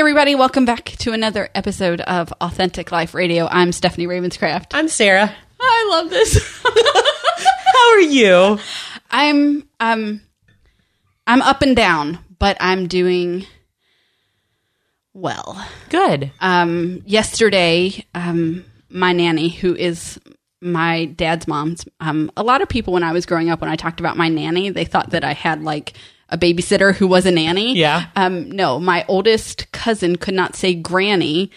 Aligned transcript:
everybody. 0.00 0.34
Welcome 0.34 0.64
back 0.64 0.86
to 1.00 1.12
another 1.12 1.50
episode 1.54 2.00
of 2.00 2.32
Authentic 2.40 2.90
Life 2.90 3.12
Radio. 3.12 3.46
I'm 3.48 3.70
Stephanie 3.70 4.06
Ravenscraft. 4.06 4.68
I'm 4.72 4.88
Sarah. 4.88 5.30
I 5.60 5.88
love 5.90 6.08
this. 6.08 6.62
How 6.64 7.92
are 7.92 8.00
you? 8.00 8.58
I'm 9.10 9.68
um 9.78 10.22
I'm 11.26 11.42
up 11.42 11.60
and 11.60 11.76
down, 11.76 12.18
but 12.38 12.56
I'm 12.60 12.88
doing 12.88 13.44
well. 15.12 15.62
Good. 15.90 16.32
Um 16.40 17.02
yesterday, 17.04 18.06
um 18.14 18.64
my 18.88 19.12
nanny 19.12 19.50
who 19.50 19.76
is 19.76 20.18
my 20.62 21.04
dad's 21.04 21.46
mom's 21.46 21.84
um 22.00 22.32
a 22.38 22.42
lot 22.42 22.62
of 22.62 22.70
people 22.70 22.94
when 22.94 23.02
I 23.02 23.12
was 23.12 23.26
growing 23.26 23.50
up 23.50 23.60
when 23.60 23.68
I 23.70 23.76
talked 23.76 24.00
about 24.00 24.16
my 24.16 24.30
nanny, 24.30 24.70
they 24.70 24.86
thought 24.86 25.10
that 25.10 25.24
I 25.24 25.34
had 25.34 25.62
like 25.62 25.92
a 26.30 26.38
babysitter 26.38 26.94
who 26.94 27.06
was 27.06 27.26
a 27.26 27.30
nanny. 27.30 27.74
Yeah. 27.74 28.06
Um 28.16 28.50
no, 28.50 28.80
my 28.80 29.04
oldest 29.08 29.70
cousin 29.72 30.16
could 30.16 30.34
not 30.34 30.56
say 30.56 30.74
granny, 30.74 31.50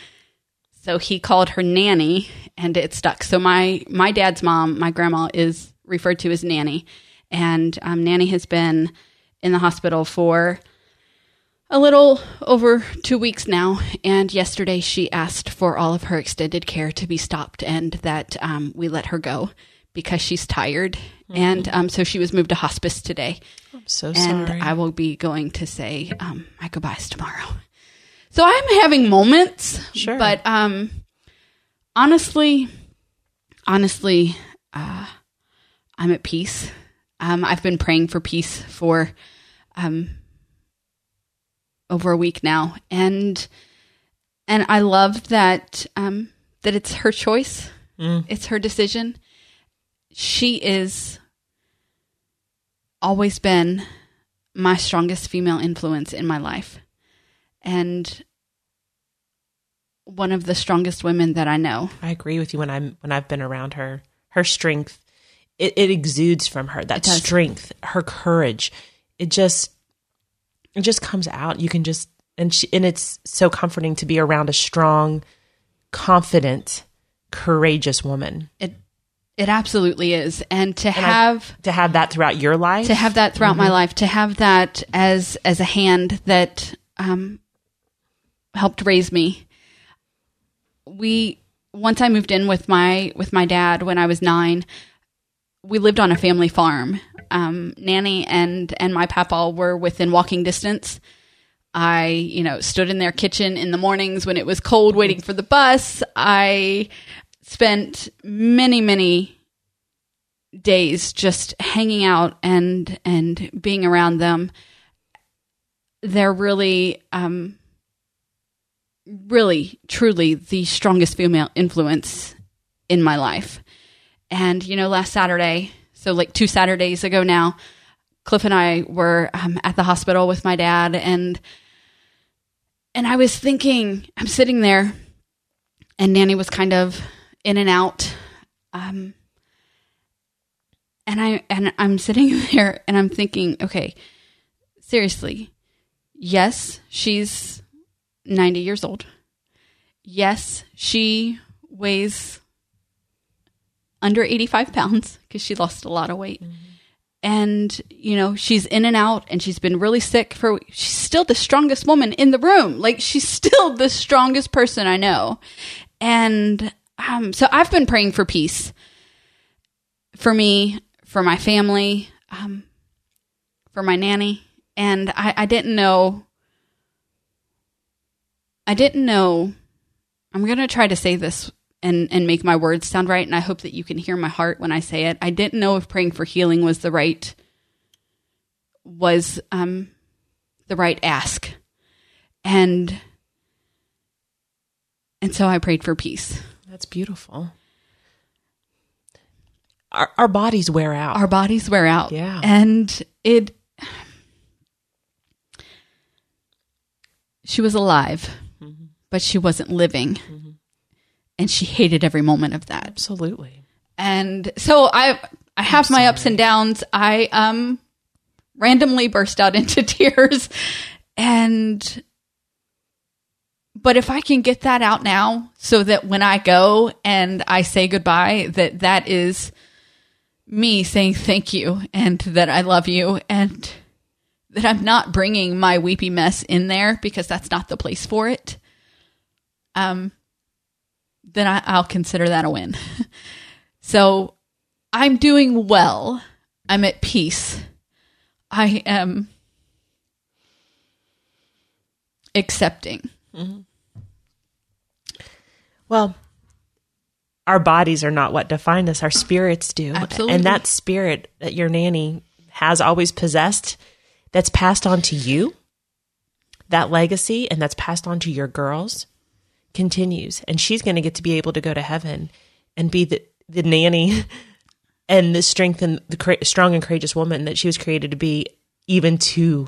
so 0.81 0.97
he 0.97 1.19
called 1.19 1.49
her 1.49 1.63
nanny 1.63 2.29
and 2.57 2.75
it 2.75 2.93
stuck. 2.93 3.23
So 3.23 3.39
my 3.39 3.83
my 3.87 4.11
dad's 4.11 4.43
mom, 4.43 4.79
my 4.79 4.91
grandma 4.91 5.29
is 5.33 5.73
referred 5.85 6.19
to 6.19 6.31
as 6.31 6.43
nanny 6.43 6.85
and 7.31 7.77
um, 7.81 8.03
nanny 8.03 8.27
has 8.27 8.45
been 8.45 8.91
in 9.41 9.51
the 9.51 9.59
hospital 9.59 10.05
for 10.05 10.59
a 11.69 11.79
little 11.79 12.19
over 12.41 12.85
two 13.03 13.17
weeks 13.17 13.47
now. 13.47 13.79
And 14.03 14.33
yesterday 14.33 14.79
she 14.79 15.11
asked 15.11 15.49
for 15.49 15.77
all 15.77 15.93
of 15.93 16.03
her 16.03 16.19
extended 16.19 16.67
care 16.67 16.91
to 16.91 17.07
be 17.07 17.17
stopped 17.17 17.63
and 17.63 17.93
that 18.03 18.37
um, 18.41 18.71
we 18.75 18.87
let 18.87 19.07
her 19.07 19.17
go 19.17 19.49
because 19.93 20.21
she's 20.21 20.45
tired. 20.47 20.97
And 21.33 21.67
um, 21.69 21.89
so 21.89 22.03
she 22.03 22.19
was 22.19 22.31
moved 22.31 22.49
to 22.49 22.55
hospice 22.55 23.01
today. 23.01 23.39
I'm 23.73 23.81
so 23.87 24.09
And 24.15 24.47
sorry. 24.47 24.61
I 24.61 24.73
will 24.73 24.91
be 24.91 25.15
going 25.15 25.49
to 25.51 25.65
say 25.65 26.11
um, 26.19 26.45
my 26.61 26.67
goodbyes 26.67 27.09
tomorrow. 27.09 27.47
So 28.29 28.43
I'm 28.45 28.81
having 28.81 29.09
moments, 29.09 29.79
Sure. 29.95 30.17
but 30.17 30.45
um, 30.45 30.91
honestly, 31.95 32.67
honestly, 33.65 34.35
uh, 34.73 35.07
I'm 35.97 36.11
at 36.11 36.21
peace. 36.23 36.69
Um, 37.19 37.43
I've 37.45 37.63
been 37.63 37.77
praying 37.79 38.09
for 38.09 38.19
peace 38.19 38.61
for 38.61 39.09
um, 39.75 40.09
over 41.89 42.11
a 42.11 42.17
week 42.17 42.43
now, 42.43 42.75
and 42.91 43.47
and 44.47 44.65
I 44.67 44.79
love 44.81 45.29
that 45.29 45.85
um, 45.95 46.29
that 46.63 46.75
it's 46.75 46.93
her 46.95 47.11
choice. 47.11 47.69
Mm. 47.99 48.25
It's 48.27 48.47
her 48.47 48.59
decision. 48.59 49.15
She 50.13 50.57
is 50.57 51.19
always 53.01 53.39
been 53.39 53.83
my 54.55 54.75
strongest 54.75 55.27
female 55.27 55.59
influence 55.59 56.13
in 56.13 56.27
my 56.27 56.37
life, 56.37 56.79
and 57.61 58.23
one 60.05 60.31
of 60.31 60.45
the 60.45 60.55
strongest 60.55 61.03
women 61.03 61.33
that 61.33 61.47
I 61.47 61.57
know. 61.57 61.89
I 62.01 62.11
agree 62.11 62.39
with 62.39 62.53
you 62.53 62.59
when 62.59 62.69
I'm 62.69 62.97
when 63.01 63.11
I've 63.11 63.27
been 63.27 63.41
around 63.41 63.73
her. 63.73 64.03
Her 64.29 64.43
strength, 64.43 64.99
it, 65.57 65.73
it 65.75 65.91
exudes 65.91 66.47
from 66.47 66.69
her. 66.69 66.83
That 66.83 67.05
strength, 67.05 67.71
her 67.83 68.01
courage, 68.01 68.71
it 69.17 69.29
just 69.29 69.71
it 70.73 70.81
just 70.81 71.01
comes 71.01 71.27
out. 71.27 71.59
You 71.59 71.69
can 71.69 71.83
just 71.83 72.09
and 72.37 72.53
she, 72.53 72.67
and 72.73 72.85
it's 72.85 73.19
so 73.25 73.49
comforting 73.49 73.95
to 73.95 74.05
be 74.05 74.19
around 74.19 74.49
a 74.49 74.53
strong, 74.53 75.23
confident, 75.91 76.83
courageous 77.31 78.03
woman. 78.03 78.49
It 78.59 78.75
it 79.37 79.49
absolutely 79.49 80.13
is, 80.13 80.43
and 80.51 80.75
to 80.77 80.89
I- 80.89 80.91
have 80.91 81.61
To 81.63 81.71
have 81.71 81.93
that 81.93 82.11
throughout 82.11 82.37
your 82.37 82.57
life, 82.57 82.87
to 82.87 82.93
have 82.95 83.15
that 83.15 83.33
throughout 83.35 83.57
my 83.57 83.69
life, 83.69 83.95
to 83.95 84.05
have 84.05 84.37
that 84.37 84.83
as 84.93 85.37
as 85.43 85.59
a 85.59 85.63
hand 85.65 86.21
that 86.25 86.73
um, 86.97 87.39
helped 88.53 88.85
raise 88.85 89.11
me. 89.11 89.47
We 90.87 91.39
once 91.73 92.01
I 92.01 92.09
moved 92.09 92.31
in 92.31 92.47
with 92.47 92.67
my 92.69 93.11
with 93.15 93.33
my 93.33 93.45
dad 93.45 93.83
when 93.83 93.97
I 93.97 94.05
was 94.05 94.21
nine. 94.21 94.65
We 95.63 95.79
lived 95.79 95.99
on 95.99 96.11
a 96.11 96.17
family 96.17 96.49
farm. 96.49 96.99
Um, 97.31 97.73
Nanny 97.77 98.27
and 98.27 98.73
and 98.79 98.93
my 98.93 99.05
papa 99.07 99.49
were 99.49 99.75
within 99.77 100.11
walking 100.11 100.43
distance. 100.43 100.99
I, 101.75 102.07
you 102.07 102.43
know, 102.43 102.61
stood 102.61 102.91
in 102.91 102.99
their 102.99 103.11
kitchen 103.11 103.57
in 103.57 103.71
the 103.71 103.79
mornings 103.79 104.27
when 104.27 104.37
it 104.37 104.45
was 104.45 104.59
cold 104.59 104.95
waiting 104.95 105.21
for 105.21 105.33
the 105.33 105.41
bus. 105.41 106.03
I 106.15 106.89
spent 107.43 108.09
many, 108.23 108.81
many 108.81 109.37
days 110.59 111.13
just 111.13 111.55
hanging 111.59 112.03
out 112.03 112.37
and 112.43 112.99
and 113.05 113.49
being 113.59 113.85
around 113.85 114.17
them. 114.17 114.51
They're 116.01 116.33
really 116.33 117.01
um 117.11 117.57
really 119.27 119.79
truly 119.87 120.35
the 120.35 120.65
strongest 120.65 121.17
female 121.17 121.49
influence 121.55 122.35
in 122.89 123.03
my 123.03 123.17
life. 123.17 123.61
And 124.31 124.65
you 124.65 124.75
know, 124.75 124.87
last 124.87 125.11
Saturday, 125.11 125.71
so 125.93 126.13
like 126.13 126.33
two 126.33 126.47
Saturdays 126.47 127.03
ago 127.03 127.23
now, 127.23 127.57
Cliff 128.23 128.45
and 128.45 128.53
I 128.53 128.83
were 128.87 129.29
um, 129.33 129.59
at 129.63 129.75
the 129.75 129.83
hospital 129.83 130.27
with 130.27 130.45
my 130.45 130.55
dad, 130.55 130.95
and 130.95 131.39
and 132.95 133.05
I 133.05 133.15
was 133.15 133.37
thinking, 133.37 134.07
I'm 134.15 134.27
sitting 134.27 134.61
there, 134.61 134.93
and 135.99 136.13
Nanny 136.13 136.35
was 136.35 136.49
kind 136.49 136.73
of 136.73 137.01
in 137.43 137.57
and 137.57 137.69
out, 137.69 138.15
um, 138.73 139.13
and 141.05 141.21
I 141.21 141.43
and 141.49 141.73
I'm 141.77 141.97
sitting 141.97 142.39
there, 142.51 142.81
and 142.87 142.97
I'm 142.97 143.09
thinking, 143.09 143.57
okay, 143.61 143.95
seriously, 144.81 145.51
yes, 146.13 146.79
she's 146.89 147.63
90 148.25 148.59
years 148.59 148.83
old. 148.83 149.05
Yes, 150.03 150.63
she 150.75 151.39
weighs 151.69 152.39
under 154.01 154.23
85 154.23 154.73
pounds 154.73 155.17
because 155.27 155.41
she 155.41 155.55
lost 155.55 155.85
a 155.85 155.89
lot 155.89 156.09
of 156.09 156.17
weight. 156.17 156.41
And, 157.23 157.81
you 157.89 158.17
know, 158.17 158.35
she's 158.35 158.65
in 158.65 158.83
and 158.83 158.97
out 158.97 159.25
and 159.29 159.41
she's 159.41 159.57
been 159.57 159.79
really 159.79 160.01
sick 160.01 160.33
for, 160.33 160.59
she's 160.67 160.91
still 160.93 161.23
the 161.23 161.33
strongest 161.33 161.87
woman 161.87 162.11
in 162.11 162.31
the 162.31 162.37
room. 162.37 162.79
Like, 162.79 162.99
she's 162.99 163.27
still 163.27 163.75
the 163.75 163.89
strongest 163.89 164.51
person 164.51 164.87
I 164.87 164.97
know. 164.97 165.39
And, 166.01 166.73
um, 166.97 167.33
so 167.33 167.47
I've 167.51 167.71
been 167.71 167.85
praying 167.85 168.11
for 168.13 168.25
peace 168.25 168.73
for 170.15 170.33
me, 170.33 170.79
for 171.05 171.23
my 171.23 171.37
family, 171.37 172.09
um, 172.29 172.63
for 173.73 173.83
my 173.83 173.95
nanny. 173.95 174.43
And 174.77 175.11
I, 175.15 175.33
I 175.37 175.45
didn't 175.45 175.75
know, 175.75 176.25
I 178.65 178.73
didn't 178.73 179.05
know, 179.05 179.53
I'm 180.33 180.45
to 180.45 180.67
try 180.67 180.87
to 180.87 180.95
say 180.95 181.15
this 181.15 181.51
and 181.83 182.07
and 182.11 182.25
make 182.25 182.43
my 182.43 182.55
words 182.55 182.87
sound 182.87 183.09
right 183.09 183.25
and 183.27 183.35
I 183.35 183.41
hope 183.41 183.61
that 183.61 183.73
you 183.73 183.83
can 183.83 183.97
hear 183.97 184.15
my 184.15 184.29
heart 184.29 184.59
when 184.59 184.71
I 184.71 184.79
say 184.79 185.05
it. 185.05 185.17
I 185.21 185.29
didn't 185.29 185.59
know 185.59 185.75
if 185.75 185.89
praying 185.89 186.11
for 186.11 186.23
healing 186.23 186.63
was 186.63 186.79
the 186.79 186.91
right 186.91 187.35
was 188.85 189.39
um 189.51 189.91
the 190.67 190.75
right 190.75 190.99
ask. 191.03 191.53
And 192.43 192.99
and 195.21 195.35
so 195.35 195.45
I 195.47 195.59
prayed 195.59 195.83
for 195.83 195.95
peace. 195.95 196.41
That's 196.73 196.85
beautiful. 196.85 197.51
Our, 199.91 200.09
our 200.17 200.27
bodies 200.27 200.71
wear 200.71 200.91
out. 200.91 201.17
Our 201.17 201.27
bodies 201.27 201.69
wear 201.69 201.85
out. 201.85 202.11
Yeah. 202.11 202.41
And 202.43 203.03
it 203.23 203.55
she 207.45 207.61
was 207.61 207.75
alive, 207.75 208.27
but 209.11 209.21
she 209.21 209.37
wasn't 209.37 209.69
living. 209.69 210.17
And 211.37 211.51
she 211.51 211.65
hated 211.65 212.03
every 212.03 212.23
moment 212.23 212.55
of 212.55 212.65
that. 212.65 212.87
Absolutely. 212.87 213.65
and 213.99 214.51
so 214.57 214.89
I 214.91 215.19
I 215.55 215.61
have 215.61 215.91
my 215.91 216.07
ups 216.07 216.25
and 216.25 216.39
downs. 216.39 216.83
I 216.91 217.29
um 217.31 217.77
randomly 218.57 219.09
burst 219.09 219.39
out 219.39 219.55
into 219.55 219.83
tears 219.83 220.49
and 221.17 222.03
but 223.83 223.97
if 223.97 224.09
I 224.09 224.21
can 224.21 224.41
get 224.41 224.61
that 224.61 224.81
out 224.81 225.03
now 225.03 225.51
so 225.57 225.83
that 225.83 226.05
when 226.05 226.21
I 226.21 226.37
go 226.37 226.91
and 227.03 227.43
I 227.47 227.61
say 227.61 227.87
goodbye 227.87 228.47
that 228.53 228.79
that 228.79 229.07
is 229.07 229.51
me 230.47 230.83
saying 230.83 231.13
thank 231.13 231.53
you 231.53 231.81
and 231.93 232.19
that 232.19 232.49
I 232.49 232.61
love 232.61 232.87
you 232.87 233.19
and 233.29 233.69
that 234.51 234.65
I'm 234.65 234.83
not 234.83 235.11
bringing 235.11 235.59
my 235.59 235.77
weepy 235.79 236.09
mess 236.09 236.43
in 236.43 236.67
there 236.67 236.97
because 237.01 237.27
that's 237.27 237.51
not 237.51 237.67
the 237.67 237.77
place 237.77 238.05
for 238.05 238.29
it. 238.29 238.57
Um 239.75 240.11
then 241.23 241.47
I, 241.47 241.61
I'll 241.65 241.83
consider 241.83 242.29
that 242.29 242.45
a 242.45 242.49
win. 242.49 242.75
so 243.81 244.35
I'm 244.91 245.17
doing 245.17 245.67
well. 245.67 246.23
I'm 246.69 246.85
at 246.85 247.01
peace. 247.01 247.59
I 248.51 248.83
am 248.85 249.29
accepting. 252.35 253.09
Well, 255.93 256.15
our 257.45 257.59
bodies 257.59 258.03
are 258.03 258.09
not 258.09 258.33
what 258.33 258.49
define 258.49 258.89
us, 258.89 259.03
our 259.03 259.11
spirits 259.11 259.73
do. 259.73 259.93
Absolutely. 259.93 260.33
And 260.33 260.43
that 260.43 260.65
spirit 260.65 261.29
that 261.37 261.53
your 261.53 261.69
nanny 261.69 262.23
has 262.49 262.81
always 262.81 263.11
possessed, 263.11 263.77
that's 264.31 264.49
passed 264.49 264.87
on 264.87 265.03
to 265.03 265.15
you, 265.15 265.53
that 266.69 266.89
legacy 266.89 267.49
and 267.51 267.61
that's 267.61 267.75
passed 267.77 268.07
on 268.07 268.17
to 268.21 268.31
your 268.31 268.47
girls 268.47 269.05
continues 269.75 270.41
and 270.47 270.59
she's 270.59 270.81
going 270.81 270.95
to 270.95 271.01
get 271.01 271.13
to 271.13 271.21
be 271.21 271.33
able 271.33 271.53
to 271.53 271.61
go 271.61 271.75
to 271.75 271.81
heaven 271.81 272.31
and 272.75 272.89
be 272.89 273.05
the 273.05 273.21
the 273.47 273.61
nanny 273.61 274.23
and 275.09 275.35
the 275.35 275.43
strength 275.43 275.83
and 275.83 276.01
the 276.09 276.17
cra- 276.17 276.43
strong 276.43 276.73
and 276.73 276.83
courageous 276.83 277.15
woman 277.15 277.45
that 277.45 277.57
she 277.57 277.67
was 277.67 277.77
created 277.77 278.09
to 278.09 278.17
be 278.17 278.47
even 278.87 279.19
to 279.19 279.67